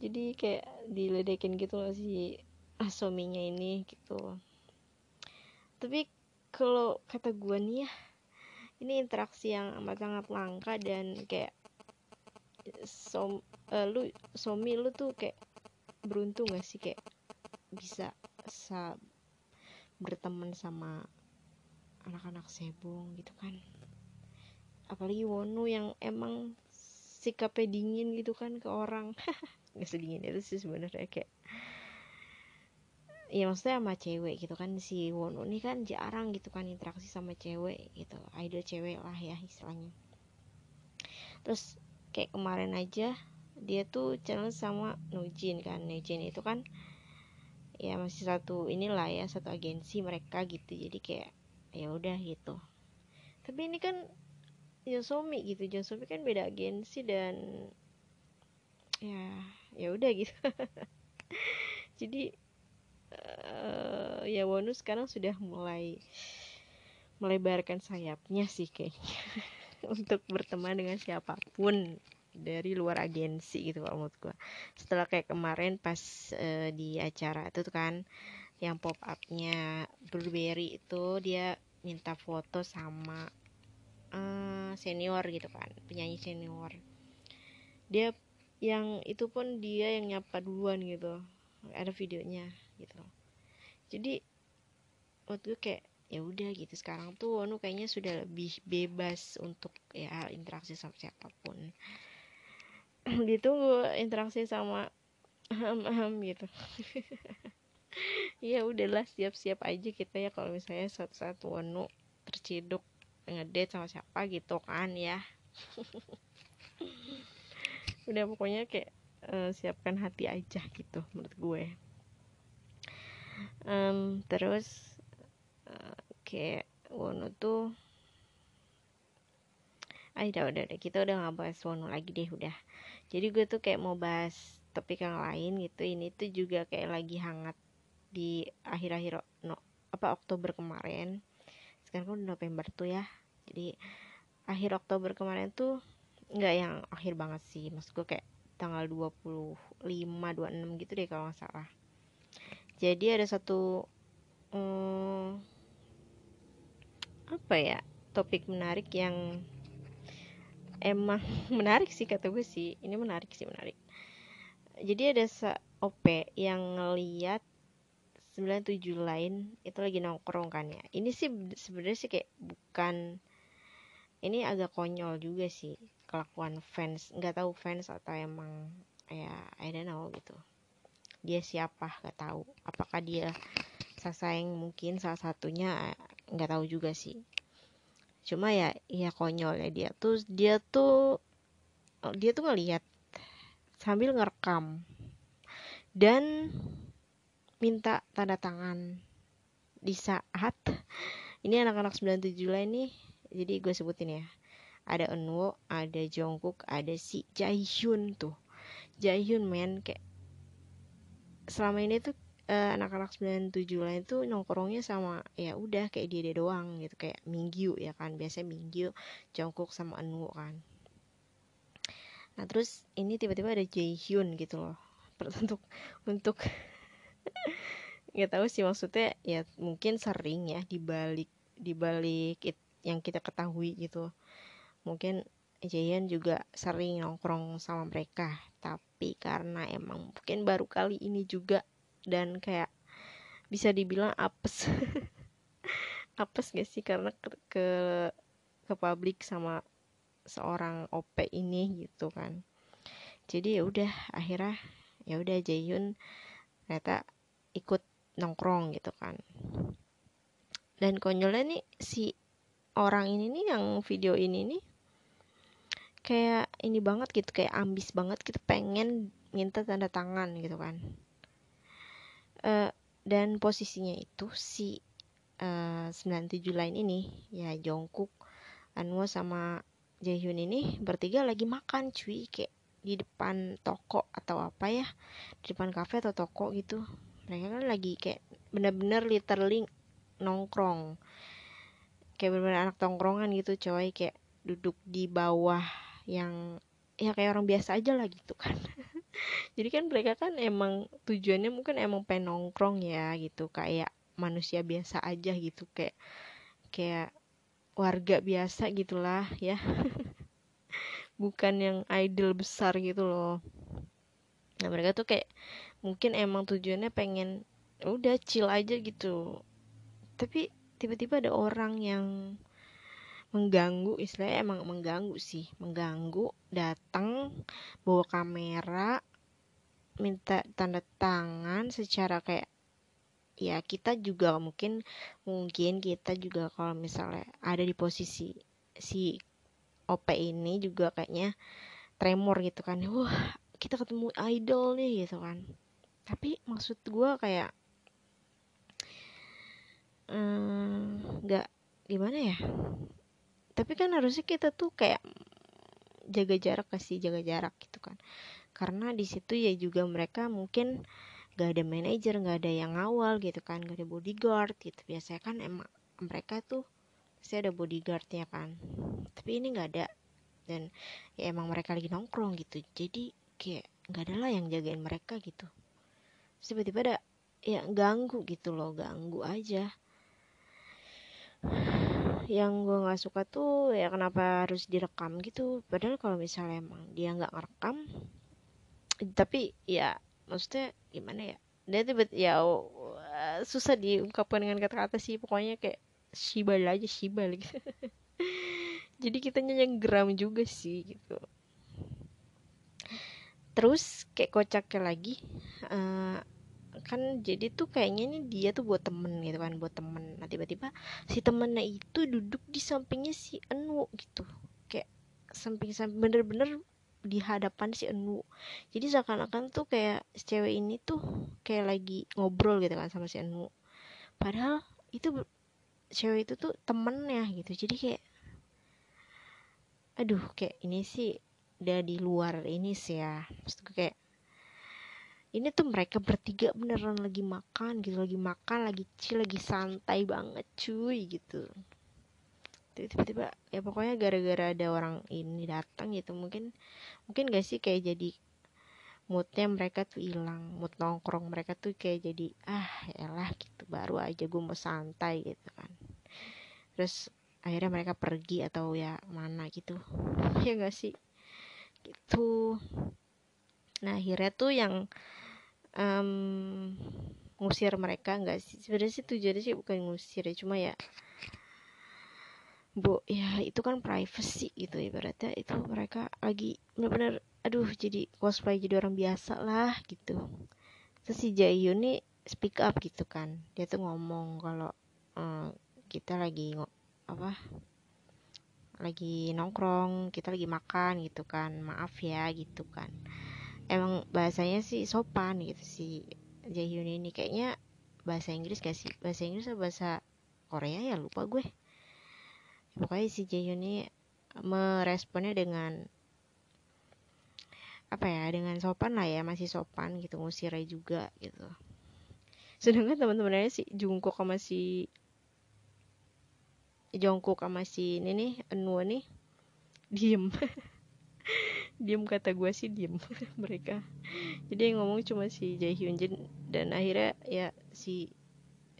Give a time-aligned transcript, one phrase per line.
[0.00, 2.40] jadi kayak diledekin gitu loh si
[2.80, 4.40] Asominya ini gitu.
[5.76, 6.08] Tapi
[6.48, 7.90] kalau kata gue nih ya
[8.80, 11.52] ini interaksi yang amat sangat langka dan kayak
[12.88, 15.36] som uh, lu somi lu tuh kayak
[16.00, 16.80] beruntung gak sih?
[16.80, 17.04] Kayak
[17.68, 18.16] bisa
[18.48, 18.96] sa
[20.00, 21.04] berteman sama
[22.08, 23.52] anak-anak sebong gitu kan.
[24.88, 26.56] Apalagi Wonu yang emang
[27.20, 29.12] sikapnya dingin gitu kan ke orang
[29.74, 31.30] nggak sedingin itu sih sebenarnya kayak
[33.30, 37.38] ya maksudnya sama cewek gitu kan si Wonu ini kan jarang gitu kan interaksi sama
[37.38, 39.94] cewek gitu idol cewek lah ya istilahnya.
[41.46, 41.78] Terus
[42.10, 43.14] kayak kemarin aja
[43.54, 46.66] dia tuh challenge sama Nujin kan Nujin itu kan
[47.78, 51.30] ya masih satu inilah ya satu agensi mereka gitu jadi kayak
[51.70, 52.58] ya udah gitu.
[53.46, 53.94] Tapi ini kan
[54.82, 57.38] Josomi gitu Josomi kan beda agensi dan
[58.98, 59.22] ya
[59.74, 60.34] ya udah gitu.
[62.00, 62.32] Jadi
[63.14, 66.00] uh, ya Wonu sekarang sudah mulai
[67.20, 69.16] melebarkan sayapnya sih kayaknya
[69.94, 72.00] untuk berteman dengan siapa pun
[72.30, 74.34] dari luar agensi gitu kalau menurut gue
[74.78, 75.98] setelah kayak kemarin pas
[76.32, 78.06] uh, di acara itu tuh kan
[78.62, 83.28] yang pop upnya Blueberry itu dia minta foto sama
[84.12, 86.70] uh, senior gitu kan penyanyi senior.
[87.88, 88.12] Dia
[88.60, 91.20] yang itu pun dia yang nyapa duluan gitu.
[91.76, 92.48] Ada videonya
[92.80, 93.00] gitu
[93.90, 94.22] jadi
[95.26, 96.74] waktu itu kayak ya udah gitu.
[96.74, 101.58] Sekarang tuh Wonu kayaknya sudah lebih bebas untuk ya interaksi sama siapa pun.
[103.28, 104.90] Ditunggu interaksi sama
[105.52, 106.46] aham aham gitu.
[108.40, 111.84] Ya udahlah siap-siap aja kita ya kalau misalnya suatu saat Wonu
[112.26, 112.82] terciduk
[113.28, 115.18] ngedate sama siapa gitu kan ya
[118.08, 118.90] udah pokoknya kayak
[119.28, 121.64] uh, siapkan hati aja gitu menurut gue.
[123.64, 124.90] Um, terus
[126.30, 127.74] kayak Wono tuh
[130.14, 132.54] ah udah udah udah kita udah nggak bahas Wono lagi deh udah.
[133.10, 134.34] Jadi gue tuh kayak mau bahas
[134.70, 135.82] topik yang lain gitu.
[135.82, 137.58] Ini tuh juga kayak lagi hangat
[138.10, 139.58] di akhir-akhir no,
[139.90, 141.18] apa Oktober kemarin.
[141.82, 143.02] Sekarang kan November tuh ya.
[143.50, 143.74] Jadi
[144.46, 145.82] akhir Oktober kemarin tuh
[146.30, 147.68] nggak yang akhir banget sih.
[147.74, 148.26] Maksud gue kayak
[148.60, 151.68] tanggal 25 26 gitu deh kalau nggak salah.
[152.80, 153.84] Jadi ada satu
[154.54, 155.36] um,
[157.30, 157.78] apa ya
[158.10, 159.38] topik menarik yang
[160.82, 161.22] emang
[161.58, 162.78] menarik sih kata gue sih.
[162.80, 163.76] Ini menarik sih menarik.
[164.80, 167.40] Jadi ada se OP yang ngeliat
[168.36, 170.84] 97 lain itu lagi nongkrong kan ya.
[170.94, 173.20] Ini sih sebenarnya sih kayak bukan
[174.20, 175.76] ini agak konyol juga sih
[176.10, 178.66] kelakuan fans nggak tahu fans atau emang
[179.06, 179.30] ya
[179.62, 180.34] I don't know gitu.
[181.22, 182.42] Dia siapa nggak tahu.
[182.66, 183.30] Apakah dia
[184.02, 185.94] sasaeng mungkin salah satunya
[186.26, 187.22] nggak tahu juga sih.
[188.26, 191.22] Cuma ya ya konyol ya dia tuh dia tuh
[192.18, 192.82] dia tuh ngelihat
[193.78, 194.82] sambil ngerekam
[195.94, 196.50] dan
[197.62, 198.98] minta tanda tangan
[199.80, 200.56] di saat
[201.44, 202.92] ini anak-anak 97 lah ini
[203.32, 204.24] jadi gue sebutin ya
[204.90, 208.34] ada Enwo ada Jungkook ada si Jaehyun tuh.
[208.98, 210.02] Jaehyun men kayak
[211.46, 212.18] selama ini tuh
[212.50, 216.98] uh, anak-anak 97 lain tuh nongkrongnya sama ya udah kayak dia dia doang gitu.
[216.98, 218.18] Kayak Minggu ya kan?
[218.18, 218.90] Biasanya Minggu
[219.30, 220.58] Jungkook sama Anu kan.
[222.34, 224.76] Nah terus ini tiba-tiba ada Jaehyun gitu loh.
[225.40, 225.60] Untuk
[226.08, 226.40] untuk
[228.16, 234.10] nggak tahu sih maksudnya ya mungkin sering ya dibalik dibalik it, yang kita ketahui gitu
[234.84, 235.24] mungkin
[235.60, 241.60] Jaehyun juga sering nongkrong sama mereka tapi karena emang mungkin baru kali ini juga
[242.08, 242.72] dan kayak
[243.50, 244.70] bisa dibilang apes.
[246.22, 246.86] Apes gak sih?
[246.86, 247.66] Karena ke ke,
[248.64, 249.60] ke publik sama
[250.22, 252.46] seorang OP ini gitu kan.
[253.26, 254.54] Jadi ya udah akhirnya
[255.08, 255.98] ya udah Jaehyun
[256.64, 257.02] ternyata
[257.56, 257.82] ikut
[258.20, 259.18] nongkrong gitu kan.
[260.78, 262.14] Dan konyolnya nih si
[262.78, 264.62] orang ini nih yang video ini nih
[266.00, 270.80] kayak ini banget gitu kayak ambis banget gitu pengen minta tanda tangan gitu kan.
[272.40, 272.72] Uh,
[273.04, 274.80] dan posisinya itu si
[275.44, 278.10] uh, 97 lain ini ya Jongkook,
[278.76, 279.60] Anwo sama
[280.00, 284.88] Jaehyun ini bertiga lagi makan cuy kayak di depan toko atau apa ya
[285.44, 286.80] di depan kafe atau toko gitu.
[287.28, 289.68] Mereka kan lagi kayak bener-bener literally
[290.16, 290.96] nongkrong.
[292.16, 295.60] Kayak bener-bener anak tongkrongan gitu coy kayak duduk di bawah
[296.10, 296.58] yang
[296.98, 298.58] ya kayak orang biasa aja lah gitu kan.
[299.56, 305.00] Jadi kan mereka kan emang tujuannya mungkin emang pengen nongkrong ya gitu kayak manusia biasa
[305.00, 305.94] aja gitu kayak
[306.74, 307.14] kayak
[307.78, 309.56] warga biasa gitulah ya.
[311.22, 313.38] Bukan yang idol besar gitu loh.
[314.60, 315.30] Nah mereka tuh kayak
[315.80, 317.48] mungkin emang tujuannya pengen
[317.80, 319.40] udah chill aja gitu.
[320.20, 322.04] Tapi tiba-tiba ada orang yang
[323.30, 325.46] mengganggu istilahnya emang mengganggu sih.
[325.62, 327.30] Mengganggu datang
[327.86, 328.98] bawa kamera
[330.00, 332.48] minta tanda tangan secara kayak
[333.40, 334.84] ya kita juga mungkin
[335.24, 338.36] mungkin kita juga kalau misalnya ada di posisi
[338.76, 339.16] si
[339.88, 341.34] OP ini juga kayaknya
[342.00, 342.82] tremor gitu kan.
[342.86, 345.44] Wah kita ketemu idol nih gitu kan.
[346.08, 347.50] Tapi maksud gue kayak
[350.10, 352.36] nggak hmm, gimana ya
[353.60, 355.04] tapi kan harusnya kita tuh kayak
[356.08, 358.00] jaga jarak kasih jaga jarak gitu kan.
[358.56, 360.80] Karena di situ ya juga mereka mungkin
[361.36, 364.80] gak ada manajer gak ada yang ngawal gitu kan gak ada bodyguard gitu.
[364.88, 365.68] Biasanya kan emang
[366.00, 366.64] mereka tuh
[367.20, 368.56] pasti ada bodyguardnya kan.
[369.12, 369.86] Tapi ini gak ada.
[370.48, 370.72] Dan
[371.20, 372.64] ya emang mereka lagi nongkrong gitu.
[372.72, 375.44] Jadi kayak gak ada lah yang jagain mereka gitu.
[376.40, 376.96] Tiba-tiba ada
[377.44, 378.72] ya ganggu gitu loh.
[378.72, 379.68] Ganggu aja
[382.30, 385.66] yang gue nggak suka tuh ya kenapa harus direkam gitu.
[385.66, 387.76] Padahal kalau misalnya emang dia nggak ngerekam
[389.18, 389.98] tapi ya
[390.30, 391.38] maksudnya gimana ya?
[391.66, 392.38] Dia tiba ya
[393.42, 395.18] susah diungkapkan dengan kata-kata sih.
[395.18, 395.82] Pokoknya kayak
[396.14, 397.58] shibal aja shibal gitu.
[399.02, 401.18] Jadi kita yang geram juga sih gitu.
[403.58, 405.18] Terus kayak kocaknya lagi
[405.66, 406.22] uh,
[406.86, 410.16] kan jadi tuh kayaknya ini dia tuh buat temen gitu kan buat temen.
[410.16, 410.70] Nah tiba-tiba
[411.10, 414.22] si temennya itu duduk di sampingnya si Enu gitu.
[414.70, 414.86] Kayak
[415.34, 416.62] samping-samping bener-bener
[417.02, 418.22] di hadapan si Enu.
[418.70, 421.00] Jadi seakan-akan tuh kayak si cewek ini tuh
[421.42, 423.50] kayak lagi ngobrol gitu kan sama si Enu.
[424.20, 424.62] Padahal
[424.94, 425.26] itu
[425.90, 427.66] cewek itu tuh temennya gitu.
[427.66, 428.02] Jadi kayak
[429.98, 431.12] aduh kayak ini sih
[431.60, 433.26] udah di luar ini sih ya.
[433.44, 433.99] Maksudku kayak
[435.30, 440.46] ini tuh mereka bertiga beneran lagi makan gitu lagi makan lagi chill lagi santai banget
[440.58, 441.46] cuy gitu.
[442.74, 446.50] Tiba-tiba ya pokoknya gara-gara ada orang ini datang gitu mungkin
[447.06, 448.10] mungkin gak sih kayak jadi
[449.10, 454.24] moodnya mereka tuh hilang mood nongkrong mereka tuh kayak jadi ah elah gitu baru aja
[454.26, 455.70] gue mau santai gitu kan.
[456.74, 457.10] Terus
[457.46, 459.78] akhirnya mereka pergi atau ya mana gitu.
[460.46, 460.94] Ya gak sih?
[461.84, 462.56] Gitu
[463.84, 464.74] nah akhirnya tuh yang
[465.76, 466.10] um,
[467.40, 468.60] ngusir mereka nggak sih?
[468.60, 470.74] Sebenarnya sih tujuannya sih bukan ngusir ya cuma ya
[472.70, 478.78] bu ya itu kan privacy gitu ibaratnya itu mereka lagi benar-benar aduh jadi cosplay jadi
[478.78, 480.30] orang biasa lah gitu.
[481.02, 483.42] Terus si Jaehyun nih speak up gitu kan.
[483.56, 484.70] Dia tuh ngomong kalau
[485.18, 485.50] um,
[485.90, 486.54] kita lagi
[487.10, 487.34] apa
[488.78, 491.58] lagi nongkrong kita lagi makan gitu kan.
[491.58, 492.92] Maaf ya gitu kan
[493.70, 495.86] emang bahasanya sih sopan gitu si
[496.50, 497.14] Jaehyun ini.
[497.14, 497.54] Kayaknya
[498.02, 498.90] bahasa Inggris gak sih?
[498.98, 500.02] Bahasa Inggris atau bahasa
[500.50, 500.98] Korea ya?
[500.98, 501.46] Lupa gue.
[502.74, 503.86] Pokoknya si Jaehyun ini
[504.42, 505.86] meresponnya dengan
[507.90, 509.22] apa ya dengan sopan lah ya.
[509.22, 511.46] Masih sopan gitu ngusirnya juga gitu.
[512.58, 514.90] Sedangkan teman-temannya si Jungkook sama si
[516.90, 519.06] Jungkook sama si ini nih Enua nih
[519.90, 520.30] diem
[521.80, 522.96] diem kata gue sih diem
[523.42, 523.80] mereka.
[524.52, 528.12] Jadi yang ngomong cuma si Jae Hyun Jin dan akhirnya ya si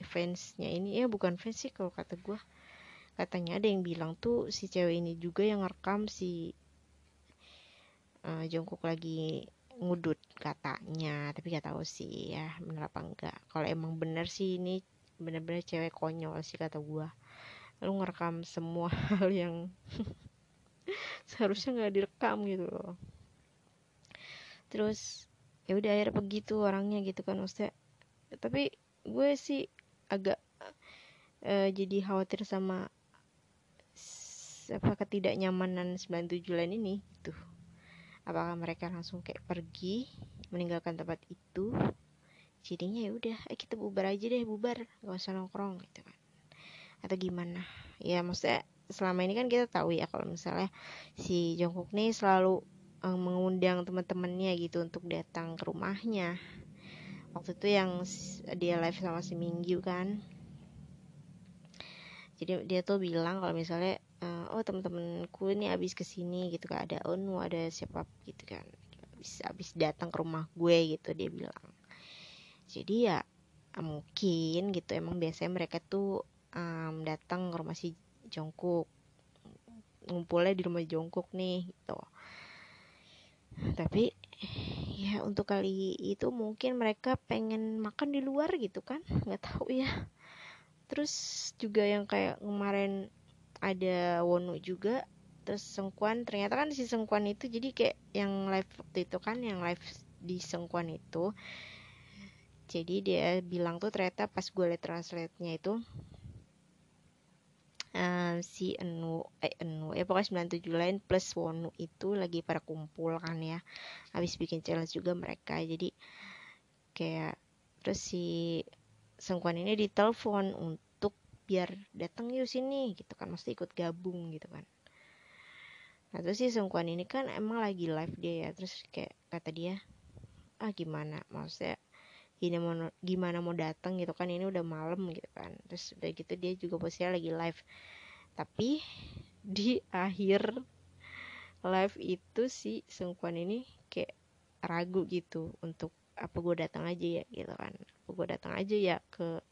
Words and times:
fansnya 0.00 0.68
ini 0.68 1.00
ya 1.00 1.07
bukan 1.09 1.37
fans 1.37 1.61
sih 1.61 1.72
kalau 1.72 1.92
kata 1.92 2.16
gue 2.16 2.40
katanya 3.20 3.61
ada 3.61 3.68
yang 3.68 3.85
bilang 3.85 4.16
tuh 4.16 4.48
si 4.48 4.72
cewek 4.72 4.96
ini 4.96 5.20
juga 5.20 5.44
yang 5.44 5.61
ngerekam 5.61 6.09
si 6.09 6.57
uh, 8.24 8.44
Jungkook 8.48 8.85
lagi 8.85 9.48
ngudut 9.81 10.20
katanya. 10.37 11.33
Tapi 11.33 11.57
gak 11.57 11.72
tahu 11.72 11.85
sih 11.85 12.37
ya 12.37 12.53
bener 12.61 12.88
apa 12.88 13.00
enggak 13.00 13.37
kalau 13.48 13.64
emang 13.68 13.96
bener 13.96 14.29
sih 14.29 14.61
ini 14.61 14.85
bener-bener 15.20 15.61
cewek 15.61 15.92
konyol 15.92 16.40
sih 16.40 16.57
kata 16.57 16.81
gue 16.81 17.07
lu 17.81 17.92
ngerekam 17.96 18.44
semua 18.44 18.88
hal 19.16 19.29
yang 19.33 19.55
seharusnya 21.31 21.70
nggak 21.76 21.94
direkam 21.94 22.46
gitu 22.46 22.66
loh. 22.66 22.94
Terus 24.70 25.26
ya 25.66 25.79
udah 25.79 25.90
akhirnya 25.90 26.14
begitu 26.14 26.55
orangnya 26.59 27.03
gitu 27.03 27.20
kan 27.26 27.38
maksudnya. 27.38 27.74
Tapi 28.38 28.70
gue 29.07 29.29
sih 29.35 29.66
agak 30.11 30.38
uh, 31.46 31.68
jadi 31.70 31.96
khawatir 32.07 32.42
sama 32.46 32.90
apa 34.70 34.94
ketidaknyamanan 35.03 35.98
97 35.98 36.46
lain 36.55 36.79
ini 36.79 37.03
gitu 37.18 37.35
apakah 38.31 38.55
mereka 38.55 38.87
langsung 38.87 39.26
kayak 39.26 39.42
pergi 39.42 40.07
meninggalkan 40.55 40.94
tempat 40.94 41.18
itu? 41.26 41.74
Jadinya 42.62 43.09
ya 43.09 43.11
udah 43.11 43.38
eh 43.50 43.59
kita 43.59 43.74
bubar 43.74 44.14
aja 44.14 44.31
deh 44.31 44.46
bubar. 44.46 44.87
Gak 45.03 45.16
usah 45.18 45.35
nongkrong 45.35 45.83
gitu 45.83 46.07
kan. 46.07 46.16
Atau 47.03 47.18
gimana. 47.18 47.66
Ya 47.98 48.22
maksudnya 48.22 48.62
selama 48.90 49.22
ini 49.24 49.38
kan 49.38 49.46
kita 49.46 49.70
tahu 49.70 49.94
ya 49.94 50.11
kalau 50.11 50.26
misalnya 50.26 50.68
si 51.14 51.55
Jungkook 51.57 51.94
nih 51.94 52.11
selalu 52.11 52.62
um, 53.07 53.18
mengundang 53.18 53.87
teman-temannya 53.87 54.53
gitu 54.61 54.85
untuk 54.85 55.07
datang 55.09 55.57
ke 55.57 55.62
rumahnya. 55.64 56.37
Waktu 57.31 57.55
itu 57.55 57.66
yang 57.70 58.03
dia 58.59 58.83
live 58.83 58.98
sama 58.98 59.22
si 59.22 59.38
Mingyu 59.38 59.79
kan. 59.81 60.20
Jadi 62.40 62.66
dia 62.66 62.81
tuh 62.81 62.96
bilang 62.98 63.44
kalau 63.44 63.53
misalnya 63.53 64.00
uh, 64.24 64.50
oh 64.57 64.64
teman-temanku 64.64 65.53
ini 65.53 65.68
abis 65.70 65.92
ke 65.92 66.03
sini 66.03 66.48
gitu 66.50 66.72
kan 66.72 66.88
ada 66.88 67.05
Onu 67.05 67.38
ada 67.38 67.68
siapa 67.68 68.09
gitu 68.26 68.48
kan. 68.48 68.64
Abis 69.14 69.44
abis 69.44 69.68
datang 69.76 70.09
ke 70.09 70.18
rumah 70.18 70.48
gue 70.57 70.96
gitu 70.96 71.12
dia 71.14 71.29
bilang. 71.29 71.64
Jadi 72.66 73.12
ya 73.12 73.20
mungkin 73.79 74.74
gitu 74.74 74.98
emang 74.98 75.22
biasanya 75.22 75.50
mereka 75.55 75.79
tuh 75.79 76.26
um, 76.57 77.07
datang 77.07 77.55
ke 77.55 77.57
rumah 77.61 77.76
si 77.79 77.94
Jongkok 78.31 78.87
ngumpulnya 80.07 80.55
di 80.57 80.62
rumah 80.64 80.85
Jongkok 80.87 81.29
nih 81.37 81.69
gitu. 81.69 81.99
Tapi 83.77 84.14
ya 84.97 85.21
untuk 85.27 85.51
kali 85.51 85.99
itu 85.99 86.33
mungkin 86.33 86.81
mereka 86.81 87.21
pengen 87.29 87.83
makan 87.83 88.14
di 88.14 88.21
luar 88.25 88.49
gitu 88.57 88.81
kan 88.81 89.05
nggak 89.05 89.43
tahu 89.43 89.69
ya. 89.75 89.90
Terus 90.88 91.12
juga 91.61 91.85
yang 91.87 92.09
kayak 92.09 92.40
kemarin 92.40 93.12
ada 93.61 94.25
Wonu 94.25 94.57
juga 94.59 95.05
terus 95.45 95.62
Sengkuan. 95.62 96.25
Ternyata 96.25 96.57
kan 96.57 96.69
si 96.73 96.88
Sengkuan 96.88 97.29
itu 97.29 97.47
jadi 97.47 97.69
kayak 97.75 97.97
yang 98.16 98.49
live 98.49 98.71
waktu 98.81 98.99
itu 99.05 99.19
kan 99.21 99.37
yang 99.45 99.61
live 99.61 99.83
di 100.21 100.40
Sengkuan 100.40 100.88
itu. 100.88 101.37
Jadi 102.71 103.03
dia 103.03 103.43
bilang 103.43 103.83
tuh 103.83 103.90
ternyata 103.90 104.31
pas 104.31 104.47
gue 104.47 104.62
liat 104.62 104.79
translate-nya 104.79 105.59
itu 105.59 105.83
uh, 107.94 108.38
si 108.44 108.79
Enu 108.79 109.26
eh 109.42 109.55
Enu 109.59 109.92
ya 109.96 110.07
pokoknya 110.07 110.46
97 110.46 110.70
lain 110.70 110.96
plus 111.03 111.26
Wonu 111.35 111.74
itu 111.79 112.14
lagi 112.14 112.42
pada 112.42 112.62
kumpul 112.62 113.18
kan 113.18 113.38
ya. 113.42 113.59
Habis 114.14 114.38
bikin 114.38 114.62
challenge 114.62 114.94
juga 114.94 115.16
mereka. 115.16 115.59
Jadi 115.59 115.90
kayak 116.94 117.35
terus 117.83 118.00
si 118.00 118.61
Sengkuan 119.20 119.61
ini 119.61 119.76
ditelepon 119.76 120.57
untuk 120.57 121.12
biar 121.44 121.76
datang 121.92 122.33
yuk 122.33 122.48
sini 122.48 122.96
gitu 122.96 123.12
kan. 123.18 123.29
Mesti 123.29 123.53
ikut 123.53 123.74
gabung 123.76 124.33
gitu 124.33 124.48
kan. 124.48 124.64
Nah 126.11 126.18
terus 126.24 126.40
si 126.40 126.48
Sengkuan 126.50 126.88
ini 126.88 127.05
kan 127.05 127.29
emang 127.29 127.61
lagi 127.61 127.90
live 127.90 128.14
dia 128.16 128.48
ya. 128.48 128.50
Terus 128.57 128.81
kayak 128.94 129.12
kata 129.29 129.50
dia 129.53 129.74
ah 130.61 130.70
gimana? 130.72 131.24
Maksudnya 131.33 131.76
gini 132.40 132.57
mau 132.57 132.72
gimana 133.05 133.44
mau 133.44 133.53
datang 133.53 134.00
gitu 134.00 134.16
kan 134.16 134.33
ini 134.33 134.48
udah 134.48 134.64
malam 134.64 135.12
gitu 135.12 135.29
kan. 135.37 135.53
Terus 135.68 135.92
udah 136.00 136.09
gitu 136.16 136.33
dia 136.40 136.53
juga 136.57 136.81
posisinya 136.81 137.20
lagi 137.20 137.31
live. 137.31 137.61
Tapi 138.33 138.70
di 139.44 139.76
akhir 139.92 140.57
live 141.61 141.96
itu 142.00 142.42
si 142.48 142.81
Sungkwan 142.88 143.37
ini 143.37 143.68
kayak 143.92 144.16
ragu 144.64 145.05
gitu 145.05 145.53
untuk 145.61 145.92
apa 146.16 146.37
gue 146.40 146.64
datang 146.64 146.88
aja 146.88 147.20
ya 147.20 147.24
gitu 147.29 147.53
kan. 147.53 147.76
Apa 147.76 148.11
gue 148.16 148.26
datang 148.33 148.53
aja 148.57 148.76
ya 148.76 148.96
ke 149.12 149.44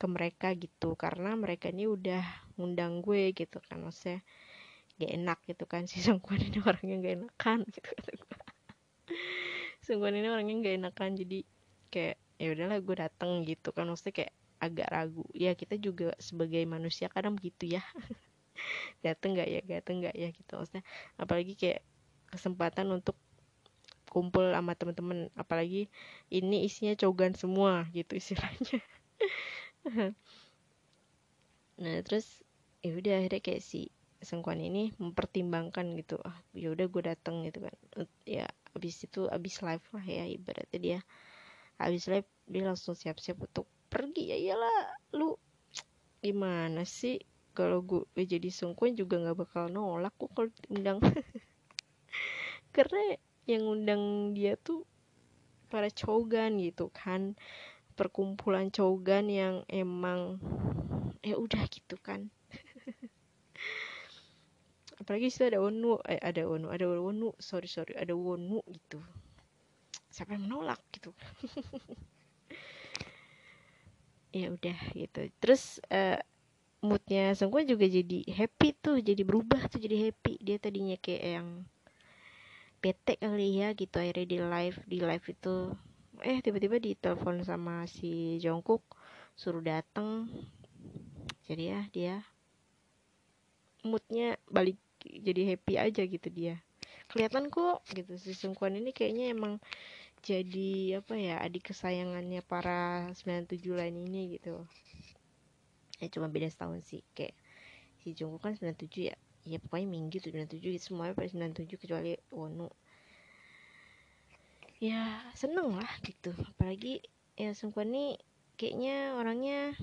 ke 0.00 0.06
mereka 0.08 0.56
gitu. 0.56 0.96
Karena 0.96 1.36
mereka 1.36 1.68
ini 1.68 1.84
udah 1.84 2.24
ngundang 2.56 3.04
gue 3.04 3.36
gitu 3.36 3.60
kan. 3.60 3.84
Maksudnya 3.84 4.24
gak 4.96 5.12
enak 5.12 5.38
gitu 5.44 5.64
kan. 5.68 5.84
Si 5.84 6.00
Sungkwan 6.00 6.40
ini 6.40 6.64
orangnya 6.68 6.96
gak 7.04 7.14
enakan 7.20 7.58
gitu 7.68 7.90
Sungkwan 9.84 10.16
ini 10.16 10.28
orangnya 10.32 10.56
gak 10.64 10.76
enakan. 10.80 11.10
Jadi 11.20 11.38
kayak 11.92 12.16
ya 12.36 12.48
udahlah 12.52 12.78
gue 12.82 12.96
dateng 12.96 13.30
gitu 13.48 13.68
kan. 13.76 13.88
Maksudnya 13.88 14.14
kayak 14.24 14.32
agak 14.60 14.88
ragu. 14.92 15.24
Ya 15.36 15.52
kita 15.56 15.76
juga 15.76 16.12
sebagai 16.20 16.62
manusia 16.68 17.06
kadang 17.12 17.36
begitu 17.38 17.78
ya. 17.78 17.82
Dateng 19.04 19.36
nggak 19.36 19.48
ya 19.48 19.60
dateng 19.64 19.94
nggak 20.04 20.16
ya 20.16 20.28
gitu. 20.32 20.52
Maksudnya 20.56 20.84
apalagi 21.20 21.54
kayak 21.54 21.80
kesempatan 22.32 22.88
untuk 22.92 23.16
kumpul 24.10 24.48
sama 24.52 24.72
temen-temen. 24.78 25.28
Apalagi 25.36 25.88
ini 26.32 26.64
isinya 26.66 26.96
cogan 26.96 27.36
semua 27.36 27.86
gitu 27.92 28.16
istilahnya. 28.16 28.80
Nah 31.76 32.00
terus 32.00 32.40
ya 32.80 32.96
udah 32.96 33.20
akhirnya 33.20 33.40
kayak 33.44 33.60
si 33.60 33.92
Sengkuan 34.24 34.64
ini 34.64 34.96
mempertimbangkan 34.96 35.92
gitu. 36.00 36.16
Ah 36.24 36.36
ya 36.56 36.72
udah 36.72 36.88
gue 36.88 37.02
dateng 37.04 37.44
gitu 37.44 37.68
kan. 37.68 37.74
Ya 38.24 38.48
abis 38.72 39.04
itu 39.04 39.28
abis 39.28 39.60
live 39.60 39.86
lah 39.92 40.04
ya 40.04 40.24
ibaratnya 40.24 40.78
dia 40.80 40.98
habis 41.76 42.08
live 42.08 42.28
dia 42.48 42.62
langsung 42.64 42.96
siap-siap 42.96 43.36
untuk 43.42 43.66
pergi. 43.92 44.32
Ya 44.32 44.36
iyalah 44.38 44.96
lu 45.16 45.36
gimana 46.24 46.86
sih? 46.86 47.20
Kalau 47.56 47.80
gue 47.80 48.04
jadi 48.12 48.52
sungkuan 48.52 48.92
juga 48.92 49.16
nggak 49.16 49.48
bakal 49.48 49.72
nolak 49.72 50.12
kok 50.20 50.28
kalau 50.36 50.52
undang 50.68 51.00
karena 52.76 53.16
yang 53.48 53.64
undang 53.64 54.36
dia 54.36 54.60
tuh 54.60 54.84
para 55.72 55.88
cogan 55.88 56.60
gitu 56.60 56.92
kan. 56.92 57.32
Perkumpulan 57.96 58.68
cogan 58.68 59.32
yang 59.32 59.64
emang 59.72 60.36
ya 61.24 61.40
udah 61.40 61.64
gitu 61.72 61.96
kan. 61.96 62.28
Apalagi 65.00 65.32
situ 65.32 65.48
ada 65.48 65.64
wonu 65.64 65.96
eh, 66.08 66.20
ada 66.20 66.44
wonu 66.44 66.68
ada 66.68 66.84
wonu 66.88 67.32
sorry 67.40 67.68
sorry 67.68 67.96
ada 67.96 68.12
wonu 68.12 68.60
gitu 68.68 69.00
siapa 70.16 70.32
yang 70.32 70.48
menolak 70.48 70.80
gitu. 70.96 71.12
Ya 74.36 74.52
udah 74.52 74.78
gitu. 74.92 75.32
Terus 75.40 75.80
uh, 75.88 76.20
moodnya 76.84 77.32
Sungkwan 77.32 77.64
juga 77.64 77.88
jadi 77.88 78.20
happy 78.28 78.76
tuh 78.76 79.00
jadi 79.00 79.24
berubah 79.24 79.64
tuh 79.72 79.80
jadi 79.80 80.10
happy. 80.10 80.36
Dia 80.44 80.60
tadinya 80.60 80.92
kayak 81.00 81.24
yang 81.40 81.48
bete 82.84 83.16
kali 83.16 83.64
ya 83.64 83.72
gitu. 83.72 83.96
Akhirnya 83.96 84.26
di 84.28 84.38
live 84.44 84.78
di 84.84 84.98
live 85.00 85.24
itu 85.32 85.72
eh 86.20 86.44
tiba-tiba 86.44 86.76
ditelepon 86.76 87.48
sama 87.48 87.88
si 87.88 88.36
Jongkook 88.44 88.84
suruh 89.40 89.64
dateng. 89.64 90.28
Jadi 91.48 91.64
ya 91.72 91.80
dia 91.88 92.14
moodnya 93.88 94.36
balik 94.52 94.76
jadi 95.00 95.56
happy 95.56 95.80
aja 95.80 96.02
gitu 96.04 96.28
dia. 96.28 96.60
Kelihatan 97.08 97.48
kok 97.48 97.88
gitu. 97.88 98.20
Si 98.20 98.36
Sungkwan 98.36 98.76
ini 98.76 98.92
kayaknya 98.92 99.32
emang 99.32 99.62
jadi 100.26 100.98
apa 100.98 101.14
ya 101.14 101.38
adik 101.38 101.70
kesayangannya 101.70 102.42
para 102.42 103.06
97 103.14 103.62
lain 103.78 103.94
ini 104.10 104.34
gitu. 104.34 104.66
Ya 106.02 106.10
cuma 106.10 106.26
beda 106.26 106.50
setahun 106.50 106.82
sih. 106.82 107.06
Kayak 107.14 107.38
si 108.02 108.10
Jungkook 108.18 108.42
kan 108.42 108.58
97 108.58 109.14
ya. 109.14 109.16
Ya 109.46 109.62
pokoknya 109.62 109.86
minggu 109.86 110.18
tuh 110.18 110.34
97 110.34 110.58
gitu 110.58 110.82
semuanya 110.82 111.14
pada 111.14 111.30
97 111.30 111.78
kecuali 111.78 112.18
Wonu. 112.34 112.66
Ya 114.82 115.22
seneng 115.38 115.78
lah 115.78 115.94
gitu. 116.02 116.34
Apalagi 116.34 117.06
ya 117.38 117.54
Sungkwan 117.54 117.94
ini 117.94 118.18
kayaknya 118.58 119.14
orangnya 119.14 119.78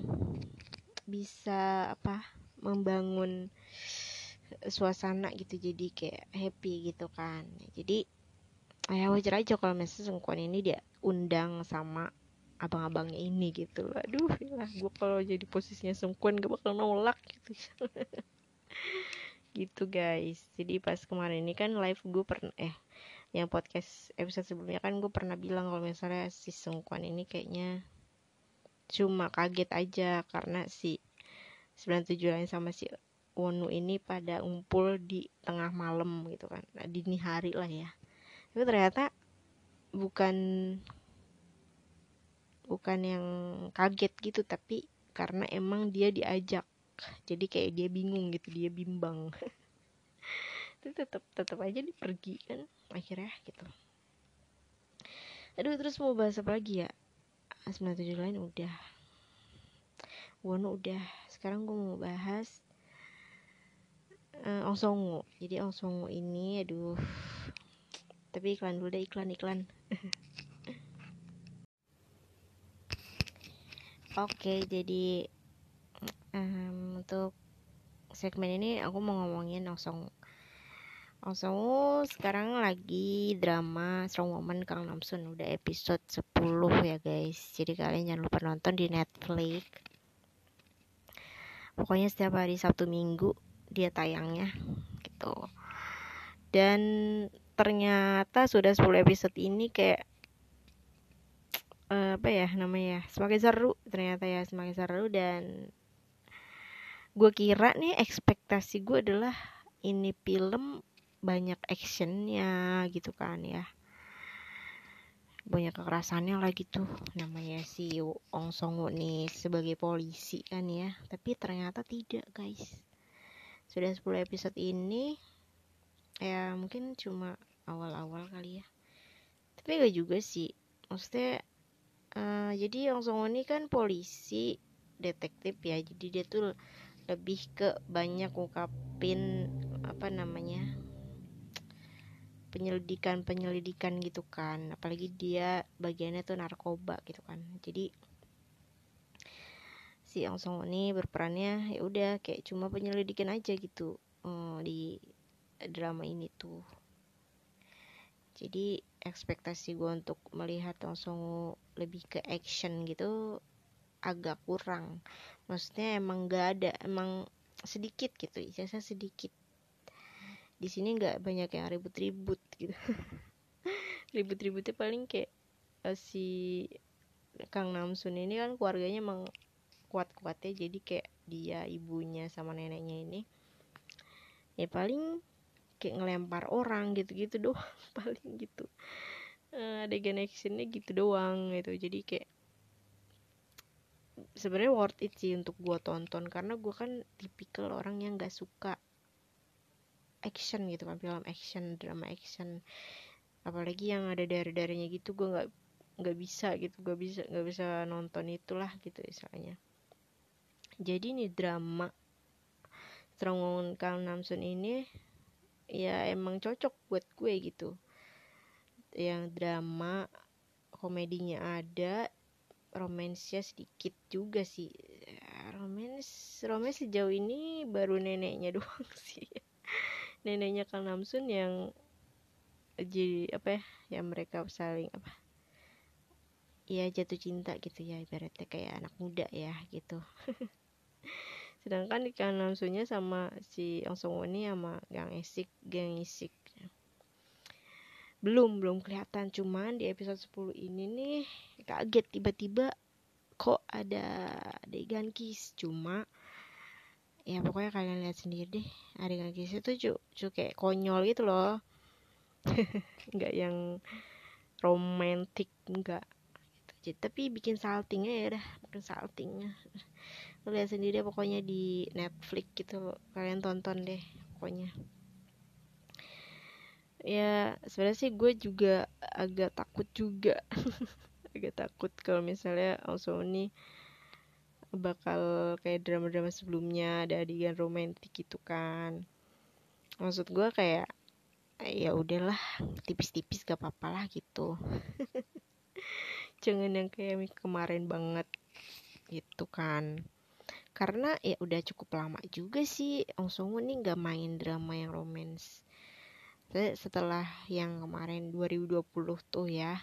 bisa 1.08 1.96
apa 1.96 2.20
membangun 2.60 3.48
suasana 4.68 5.32
gitu. 5.32 5.56
Jadi 5.56 5.88
kayak 5.88 6.28
happy 6.36 6.92
gitu 6.92 7.08
kan. 7.08 7.48
Jadi 7.72 8.04
ya 8.92 9.08
wajar 9.08 9.40
aja 9.40 9.56
kalau 9.56 9.72
misalnya 9.72 10.12
sengkuan 10.12 10.40
ini 10.44 10.60
dia 10.60 10.80
undang 11.00 11.64
sama 11.64 12.12
abang-abangnya 12.60 13.16
ini 13.16 13.48
gitu 13.52 13.88
aduh 13.96 14.28
ya 14.40 14.64
gue 14.68 14.92
kalau 15.00 15.24
jadi 15.24 15.44
posisinya 15.48 15.96
sengkuan 15.96 16.36
gak 16.36 16.52
bakal 16.60 16.72
nolak 16.76 17.16
gitu. 17.48 17.88
Gitu 19.54 19.86
guys. 19.86 20.42
Jadi 20.58 20.82
pas 20.82 20.98
kemarin 21.06 21.46
ini 21.46 21.54
kan 21.54 21.70
live 21.78 22.02
gue 22.02 22.26
pernah 22.26 22.50
eh 22.58 22.74
yang 23.30 23.46
podcast 23.46 24.10
episode 24.18 24.50
sebelumnya 24.50 24.82
kan 24.82 24.98
gue 24.98 25.10
pernah 25.14 25.38
bilang 25.38 25.70
kalau 25.70 25.78
misalnya 25.78 26.26
si 26.34 26.50
sengkuan 26.50 27.06
ini 27.06 27.22
kayaknya 27.22 27.86
cuma 28.90 29.30
kaget 29.30 29.70
aja 29.70 30.10
karena 30.26 30.66
si 30.66 30.98
97 31.78 32.18
lain 32.18 32.50
sama 32.50 32.74
si 32.74 32.90
Wonu 33.38 33.70
ini 33.70 34.02
pada 34.02 34.42
ngumpul 34.42 34.98
di 34.98 35.30
tengah 35.42 35.70
malam 35.70 36.26
gitu 36.34 36.50
kan. 36.50 36.66
Nah, 36.74 36.86
dini 36.90 37.14
hari 37.18 37.54
lah 37.54 37.70
ya 37.70 37.90
tapi 38.54 38.62
ternyata 38.70 39.10
bukan 39.90 40.36
bukan 42.70 42.98
yang 43.02 43.26
kaget 43.74 44.14
gitu 44.22 44.40
tapi 44.46 44.86
karena 45.10 45.42
emang 45.50 45.90
dia 45.90 46.14
diajak. 46.14 46.62
Jadi 47.26 47.50
kayak 47.50 47.74
dia 47.74 47.90
bingung 47.90 48.30
gitu 48.30 48.54
dia 48.54 48.70
bimbang. 48.70 49.34
Tapi 50.78 50.94
tetap 50.94 51.26
tetap 51.34 51.58
aja 51.58 51.82
dia 51.82 51.96
pergi 51.98 52.38
kan 52.46 52.62
akhirnya 52.94 53.34
gitu. 53.42 53.66
Aduh 55.58 55.74
terus 55.74 55.98
mau 55.98 56.14
bahas 56.14 56.38
apa 56.38 56.54
lagi 56.54 56.86
ya? 56.86 56.90
97 57.66 58.14
lain 58.14 58.38
udah. 58.38 58.74
Wono 60.46 60.78
udah. 60.78 61.02
Sekarang 61.26 61.66
gue 61.66 61.74
mau 61.74 61.98
bahas 61.98 62.62
uh, 64.42 64.68
Ong 64.68 64.78
Songo 64.78 65.22
jadi 65.40 65.64
Ong 65.64 65.74
Songo 65.74 66.06
ini 66.12 66.60
aduh 66.62 66.98
tapi 68.34 68.58
iklan 68.58 68.82
dulu 68.82 68.90
deh 68.90 69.06
iklan 69.06 69.30
iklan. 69.30 69.70
Oke 74.18 74.34
okay, 74.34 74.58
jadi 74.66 75.30
um, 76.34 76.98
untuk 76.98 77.30
segmen 78.10 78.58
ini 78.58 78.82
aku 78.82 78.98
mau 78.98 79.22
ngomongin 79.22 79.66
Ong 79.70 79.78
Songo 79.78 80.10
Ong 81.24 81.32
Songo 81.32 82.04
sekarang 82.04 82.60
lagi 82.60 83.32
drama 83.40 84.04
Strong 84.12 84.36
Woman 84.36 84.60
Kang 84.68 84.84
Namsun 84.84 85.32
udah 85.32 85.48
episode 85.56 86.04
10 86.04 86.20
ya 86.84 87.00
guys. 87.00 87.40
Jadi 87.56 87.72
kalian 87.80 88.12
jangan 88.12 88.22
lupa 88.28 88.38
nonton 88.44 88.76
di 88.76 88.92
Netflix. 88.92 89.64
Pokoknya 91.80 92.12
setiap 92.12 92.36
hari 92.36 92.60
Sabtu 92.60 92.84
Minggu 92.84 93.32
dia 93.72 93.88
tayangnya 93.88 94.52
gitu. 95.00 95.32
Dan 96.52 96.80
ternyata 97.54 98.50
sudah 98.50 98.74
10 98.74 99.02
episode 99.06 99.34
ini 99.38 99.70
kayak 99.70 100.02
uh, 101.90 102.18
apa 102.18 102.28
ya 102.30 102.48
namanya 102.54 103.06
semakin 103.10 103.40
seru 103.40 103.72
ternyata 103.86 104.26
ya 104.26 104.42
semakin 104.42 104.74
seru 104.74 105.06
dan 105.06 105.70
gue 107.14 107.30
kira 107.30 107.78
nih 107.78 107.94
ekspektasi 107.94 108.82
gue 108.82 108.98
adalah 109.06 109.34
ini 109.86 110.10
film 110.26 110.82
banyak 111.24 111.56
actionnya 111.70 112.84
gitu 112.92 113.14
kan 113.16 113.40
ya. 113.46 113.64
Banyak 115.44 115.76
kekerasannya 115.76 116.40
lagi 116.40 116.68
tuh 116.68 116.88
namanya 117.16 117.60
si 117.64 118.00
Ong 118.32 118.50
Song 118.50 118.80
nih 118.92 119.28
sebagai 119.32 119.76
polisi 119.78 120.44
kan 120.44 120.68
ya. 120.68 120.92
Tapi 121.08 121.36
ternyata 121.38 121.80
tidak 121.80 122.28
guys. 122.34 122.82
Sudah 123.70 123.94
10 123.94 124.24
episode 124.24 124.56
ini 124.60 125.16
ya 126.24 126.56
mungkin 126.56 126.96
cuma 126.96 127.36
awal-awal 127.68 128.24
kali 128.32 128.64
ya. 128.64 128.66
Tapi 129.60 129.84
gak 129.84 129.92
juga 129.92 130.16
sih. 130.24 130.56
Maksudnya 130.88 131.44
uh, 132.16 132.52
jadi 132.56 132.96
Ong 132.96 133.04
Song 133.04 133.28
ini 133.28 133.44
kan 133.44 133.68
polisi 133.68 134.56
detektif 134.96 135.60
ya. 135.60 135.76
Jadi 135.84 136.06
dia 136.08 136.24
tuh 136.24 136.56
lebih 137.04 137.40
ke 137.52 137.76
banyak 137.84 138.32
ungkapin 138.32 139.52
apa 139.84 140.08
namanya 140.08 140.64
penyelidikan 142.48 143.20
penyelidikan 143.28 144.00
gitu 144.00 144.24
kan. 144.24 144.72
Apalagi 144.72 145.12
dia 145.12 145.68
bagiannya 145.76 146.24
tuh 146.24 146.40
narkoba 146.40 147.04
gitu 147.04 147.20
kan. 147.28 147.44
Jadi 147.60 147.92
si 150.08 150.24
Ong 150.24 150.40
Song 150.40 150.64
ini 150.64 150.94
berperannya 150.96 151.74
ya 151.74 151.80
udah 151.82 152.10
kayak 152.22 152.46
cuma 152.46 152.70
penyelidikan 152.70 153.28
aja 153.34 153.50
gitu 153.58 153.98
um, 154.22 154.62
di 154.62 155.02
drama 155.70 156.04
ini 156.04 156.28
tuh. 156.36 156.60
Jadi 158.34 158.82
ekspektasi 158.98 159.78
gue 159.78 159.90
untuk 160.02 160.18
melihat 160.34 160.74
Ong 160.82 160.98
Song 160.98 161.22
lebih 161.78 162.02
ke 162.10 162.20
action 162.26 162.82
gitu 162.82 163.38
agak 164.02 164.42
kurang. 164.44 165.00
Maksudnya 165.46 166.02
emang 166.02 166.26
gak 166.26 166.58
ada 166.58 166.70
emang 166.82 167.30
sedikit 167.62 168.10
gitu 168.18 168.42
ijazah 168.42 168.82
sedikit. 168.82 169.30
Di 170.58 170.68
sini 170.68 170.96
nggak 170.96 171.22
banyak 171.22 171.50
yang 171.50 171.66
ribut-ribut 171.70 172.40
gitu. 172.58 172.74
Ribut-ributnya 174.16 174.74
paling 174.74 175.06
kayak 175.06 175.30
uh, 175.86 175.96
si 175.96 176.66
Kang 177.50 177.74
Namsun 177.74 178.18
ini 178.18 178.38
kan 178.38 178.58
keluarganya 178.58 179.00
emang 179.00 179.20
kuat-kuatnya. 179.88 180.52
Jadi 180.52 180.78
kayak 180.82 181.08
dia 181.24 181.64
ibunya 181.64 182.28
sama 182.28 182.52
neneknya 182.52 182.98
ini 183.00 183.20
ya 184.54 184.70
paling 184.70 185.18
kayak 185.84 186.00
ngelempar 186.00 186.48
orang 186.48 186.96
gitu-gitu 186.96 187.52
doang 187.52 187.72
paling 187.96 188.40
gitu. 188.40 188.64
Uh, 189.52 189.84
adegan 189.84 190.16
actionnya 190.16 190.64
gitu 190.72 190.96
doang 190.96 191.52
gitu. 191.52 191.76
Jadi 191.76 192.00
kayak 192.00 192.28
sebenarnya 194.32 194.72
worth 194.72 194.96
it 195.04 195.12
sih 195.20 195.36
untuk 195.36 195.52
gua 195.60 195.76
tonton. 195.76 196.24
Karena 196.32 196.56
gua 196.56 196.72
kan 196.72 197.04
tipikal 197.20 197.68
orang 197.68 198.00
yang 198.00 198.16
gak 198.16 198.32
suka 198.32 198.80
action 200.24 200.64
gitu 200.72 200.88
kan. 200.88 200.96
Film 200.96 201.22
action 201.28 201.76
drama 201.76 202.08
action. 202.08 202.64
Apalagi 203.44 203.92
yang 203.92 204.08
ada 204.08 204.24
dari-darinya 204.24 204.88
gitu 204.88 205.12
gue 205.12 205.28
nggak 205.28 205.48
nggak 206.00 206.16
bisa 206.16 206.56
gitu. 206.56 206.80
Gue 206.80 206.96
bisa 206.96 207.28
nggak 207.28 207.44
bisa 207.44 207.84
nonton 207.84 208.32
itulah 208.32 208.72
gitu 208.80 209.04
misalnya. 209.04 209.60
Jadi 210.80 211.12
nih 211.12 211.28
drama 211.28 211.92
Strong 213.14 213.78
Kang 213.78 214.02
Namsun 214.02 214.42
ini 214.42 214.82
ya 215.74 216.06
emang 216.06 216.38
cocok 216.38 216.70
buat 216.86 217.04
gue 217.18 217.34
gitu. 217.50 217.74
Yang 218.94 219.22
drama 219.34 220.06
komedinya 220.70 221.58
ada 221.58 222.06
romansnya 222.70 223.42
sedikit 223.42 223.94
juga 224.06 224.46
sih. 224.46 224.70
Romans 225.58 226.40
romans 226.46 226.78
sejauh 226.78 227.10
ini 227.10 227.66
baru 227.66 227.98
neneknya 227.98 228.54
doang 228.56 228.88
sih. 228.94 229.26
Neneknya 230.22 230.64
Kang 230.64 230.86
Namsun 230.86 231.26
yang 231.26 231.74
jadi 232.78 233.30
apa 233.30 233.58
ya 233.58 233.62
yang 233.98 234.10
mereka 234.10 234.42
saling 234.50 234.90
apa 234.90 235.10
ya 236.64 236.88
jatuh 236.90 237.20
cinta 237.20 237.54
gitu 237.60 237.84
ya 237.84 238.00
ibaratnya 238.00 238.46
kayak 238.48 238.82
anak 238.82 238.94
muda 238.98 239.28
ya 239.30 239.52
gitu 239.70 240.00
sedangkan 241.64 242.04
di 242.04 242.12
Kang 242.12 242.36
Namsunnya 242.36 242.84
sama 242.84 243.32
si 243.40 243.80
Ong 243.88 243.96
Song 243.96 244.20
ini 244.28 244.44
sama 244.44 244.76
Gang 244.92 245.16
Isik 245.16 245.48
Gang 245.64 245.96
Isik. 245.96 246.36
Belum 248.20 248.60
belum 248.60 248.84
kelihatan. 248.84 249.32
Cuman 249.32 249.80
di 249.80 249.88
episode 249.88 250.20
10 250.20 250.52
ini 250.60 250.84
nih 250.84 251.24
kaget. 251.64 252.04
Tiba-tiba 252.12 252.68
kok 253.40 253.64
ada 253.64 254.28
adegan 254.60 255.08
kiss. 255.08 255.56
Cuma 255.56 256.04
ya 257.24 257.40
pokoknya 257.40 257.72
kalian 257.72 258.04
lihat 258.04 258.20
sendiri 258.20 258.60
deh. 258.60 258.68
Adegan 259.00 259.32
kiss 259.32 259.56
itu 259.56 259.72
cu, 259.80 259.92
cu 260.12 260.26
kayak 260.36 260.52
konyol 260.60 261.08
gitu 261.08 261.24
loh. 261.24 261.64
Nggak 263.16 263.32
yang 263.32 263.80
romantis 264.60 265.48
nggak. 265.64 266.04
Gitu. 266.84 267.00
tapi 267.00 267.32
bikin 267.32 267.56
saltingnya 267.56 268.12
ya 268.12 268.26
dah 268.36 268.44
bikin 268.68 268.84
saltingnya 268.84 269.56
lihat 270.52 270.68
sendiri 270.72 271.00
deh 271.00 271.06
pokoknya 271.06 271.40
di 271.40 271.88
Netflix 271.96 272.52
gitu. 272.52 272.92
Kalian 273.16 273.40
tonton 273.40 273.80
deh 273.84 274.02
pokoknya. 274.36 274.68
Ya 277.04 277.56
sebenarnya 277.68 278.00
sih 278.00 278.10
gue 278.12 278.32
juga 278.36 278.88
agak 279.00 279.56
takut 279.56 279.88
juga. 279.92 280.40
Agak 281.34 281.66
takut 281.66 281.90
kalau 281.98 282.22
misalnya 282.22 282.78
langsung 282.86 283.18
nih 283.28 283.50
bakal 284.70 285.54
kayak 285.62 285.82
drama-drama 285.82 286.30
sebelumnya 286.30 287.06
ada 287.06 287.26
adegan 287.26 287.58
romantis 287.58 288.08
gitu 288.14 288.38
kan. 288.40 289.02
Maksud 289.98 290.30
gue 290.30 290.48
kayak 290.54 290.86
ya 291.62 291.90
udahlah 291.94 292.38
tipis-tipis 292.86 293.42
gak 293.42 293.58
apa-apa 293.58 293.86
lah 293.90 294.04
gitu. 294.10 294.54
Jangan 296.44 296.70
yang 296.70 296.88
kayak 296.90 297.34
kemarin 297.34 297.90
banget 297.90 298.30
gitu 299.10 299.44
kan 299.50 300.00
karena 300.74 301.14
ya 301.22 301.38
udah 301.38 301.60
cukup 301.62 301.88
lama 301.94 302.18
juga 302.28 302.66
sih 302.66 303.06
Ong 303.16 303.30
Song 303.30 303.54
nih 303.62 303.80
nggak 303.80 303.98
main 303.98 304.36
drama 304.36 304.74
yang 304.74 304.90
romance 304.90 305.62
setelah 306.54 307.26
yang 307.50 307.82
kemarin 307.82 308.30
2020 308.30 309.18
tuh 309.26 309.50
ya 309.50 309.82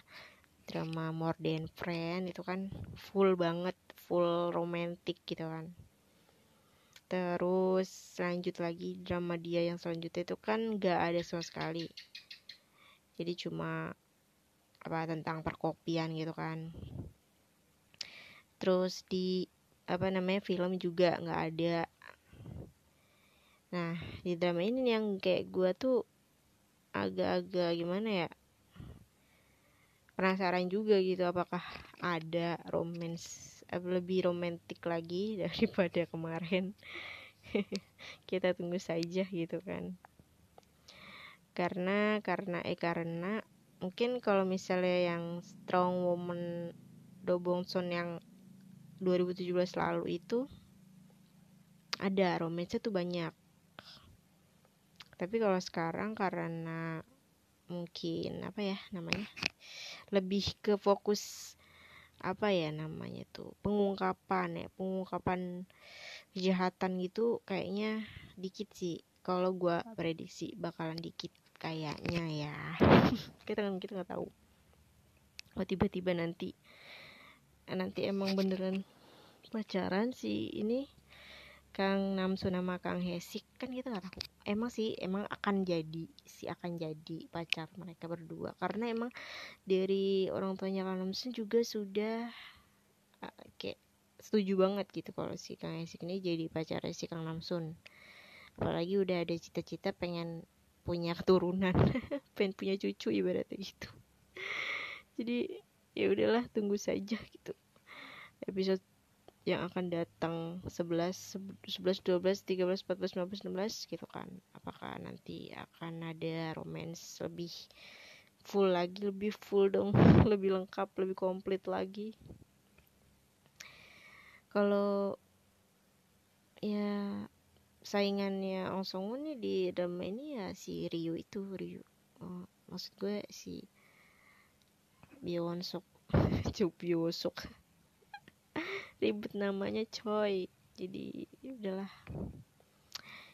drama 0.64 1.12
More 1.12 1.36
Than 1.36 1.68
Friend 1.68 2.24
itu 2.32 2.40
kan 2.40 2.72
full 2.96 3.36
banget 3.36 3.76
full 4.08 4.48
romantic 4.54 5.20
gitu 5.28 5.44
kan. 5.44 5.68
Terus 7.12 8.16
lanjut 8.16 8.56
lagi 8.56 8.96
drama 9.04 9.36
dia 9.36 9.68
yang 9.68 9.76
selanjutnya 9.76 10.24
itu 10.24 10.36
kan 10.40 10.80
gak 10.80 11.12
ada 11.12 11.20
sama 11.20 11.44
sekali. 11.44 11.84
Jadi 13.20 13.32
cuma 13.36 13.92
apa 14.82 15.00
tentang 15.04 15.44
perkopian 15.44 16.16
gitu 16.16 16.32
kan. 16.32 16.72
Terus 18.56 19.04
di 19.04 19.44
apa 19.88 20.06
namanya 20.08 20.40
film 20.44 20.78
juga 20.78 21.18
nggak 21.18 21.40
ada. 21.52 21.78
Nah 23.72 23.96
di 24.22 24.36
drama 24.36 24.62
ini 24.62 24.92
yang 24.92 25.16
kayak 25.18 25.48
gue 25.48 25.70
tuh 25.74 25.98
agak-agak 26.92 27.72
gimana 27.80 28.08
ya 28.26 28.28
penasaran 30.12 30.68
juga 30.68 31.00
gitu 31.00 31.24
apakah 31.24 31.64
ada 32.04 32.60
romance 32.68 33.58
eh, 33.72 33.80
lebih 33.80 34.28
romantis 34.28 34.78
lagi 34.84 35.34
daripada 35.42 36.04
kemarin. 36.06 36.76
Kita 38.28 38.54
tunggu 38.54 38.78
saja 38.78 39.24
gitu 39.26 39.58
kan. 39.64 39.96
Karena 41.52 42.22
karena 42.24 42.64
eh 42.64 42.78
karena 42.78 43.42
mungkin 43.82 44.22
kalau 44.22 44.46
misalnya 44.46 45.16
yang 45.16 45.24
strong 45.42 46.06
woman 46.06 46.72
Dobongson 47.22 47.90
yang 47.92 48.10
2017 49.02 49.82
lalu 49.82 50.22
itu 50.22 50.46
ada 51.98 52.38
romance 52.38 52.78
tuh 52.78 52.94
banyak. 52.94 53.34
Tapi 55.18 55.36
kalau 55.42 55.58
sekarang 55.58 56.14
karena 56.14 57.02
mungkin 57.66 58.46
apa 58.46 58.60
ya 58.62 58.78
namanya 58.94 59.26
lebih 60.14 60.44
ke 60.62 60.78
fokus 60.78 61.54
apa 62.22 62.54
ya 62.54 62.70
namanya 62.70 63.24
tuh 63.32 63.56
pengungkapan 63.64 64.66
ya 64.66 64.68
pengungkapan 64.78 65.66
kejahatan 66.30 67.02
gitu 67.02 67.42
kayaknya 67.42 68.06
dikit 68.38 68.70
sih. 68.70 69.02
Kalau 69.22 69.54
gua 69.54 69.82
prediksi 69.94 70.54
bakalan 70.58 70.98
dikit 70.98 71.30
kayaknya 71.58 72.22
ya. 72.26 72.56
Kita 73.46 73.62
kan 73.62 73.78
kita 73.78 73.98
nggak 73.98 74.10
tahu. 74.14 74.26
Oh 75.54 75.66
tiba-tiba 75.66 76.10
nanti 76.14 76.54
nanti 77.70 78.04
emang 78.04 78.34
beneran 78.34 78.82
pacaran 79.52 80.16
sih. 80.16 80.48
Ini 80.48 80.88
Kang 81.72 82.16
Namsu 82.16 82.48
nama 82.48 82.80
Kang 82.80 83.00
Hesik 83.04 83.44
kan 83.60 83.68
kita 83.68 83.92
nggak 83.92 84.04
tahu. 84.08 84.24
Emang 84.48 84.72
sih 84.72 84.96
emang 84.96 85.28
akan 85.28 85.68
jadi 85.68 86.08
si 86.24 86.48
akan 86.48 86.80
jadi 86.80 87.28
pacar 87.28 87.68
mereka 87.76 88.08
berdua. 88.08 88.56
Karena 88.56 88.88
emang 88.88 89.12
dari 89.68 90.32
orang 90.32 90.56
tuanya 90.56 90.88
Kang 90.88 91.04
Namsu 91.04 91.32
juga 91.32 91.60
sudah 91.60 92.32
uh, 93.20 93.44
kayak 93.60 93.80
setuju 94.22 94.54
banget 94.54 94.86
gitu 94.92 95.10
kalau 95.12 95.36
si 95.36 95.60
Kang 95.60 95.76
Hesik 95.80 96.04
ini 96.04 96.20
jadi 96.20 96.48
pacar 96.48 96.84
si 96.92 97.10
Kang 97.10 97.26
Namsun 97.26 97.76
apalagi 98.60 99.00
udah 99.00 99.24
ada 99.24 99.34
cita-cita 99.34 99.96
pengen 99.96 100.44
punya 100.84 101.16
keturunan 101.16 101.72
pengen 102.36 102.52
punya 102.52 102.74
cucu 102.76 103.08
ibaratnya 103.08 103.58
gitu. 103.58 103.88
Jadi 105.16 105.38
ya 105.96 106.06
udahlah 106.12 106.44
tunggu 106.52 106.76
saja 106.76 107.16
gitu. 107.16 107.52
Episode 108.44 108.82
yang 109.42 109.66
akan 109.66 109.90
datang 109.90 110.62
11 110.70 111.34
11 111.66 112.06
12 112.06 112.46
13 112.46 112.86
14 112.86 113.18
15 113.18 113.50
16 113.50 113.90
gitu 113.90 114.06
kan. 114.06 114.30
Apakah 114.54 115.02
nanti 115.02 115.50
akan 115.50 116.14
ada 116.14 116.54
romance 116.54 117.18
lebih 117.18 117.50
full 118.42 118.70
lagi 118.70 119.02
lebih 119.02 119.34
full 119.34 119.66
dong 119.70 119.90
lebih 120.30 120.54
lengkap 120.54 120.94
lebih 120.94 121.18
komplit 121.18 121.66
lagi? 121.66 122.14
Kalau 124.54 125.18
ya 126.62 127.26
saingannya 127.82 128.70
Ong 128.70 128.86
Song 128.86 129.10
nih 129.18 129.34
di 129.34 129.56
dalam 129.74 129.98
ini 129.98 130.38
ya 130.38 130.54
si 130.54 130.86
Ryu 130.86 131.18
itu 131.18 131.42
Ryu. 131.42 131.82
Oh, 132.22 132.46
maksud 132.70 132.94
gue 133.02 133.26
si 133.26 133.66
Bion 135.18 135.66
Sok 135.66 135.82
Cuk 136.54 136.78
Sok 137.10 137.61
ribet 139.02 139.34
namanya 139.34 139.82
coy. 139.90 140.46
Jadi 140.78 141.26
ya 141.42 141.58
udahlah. 141.58 141.92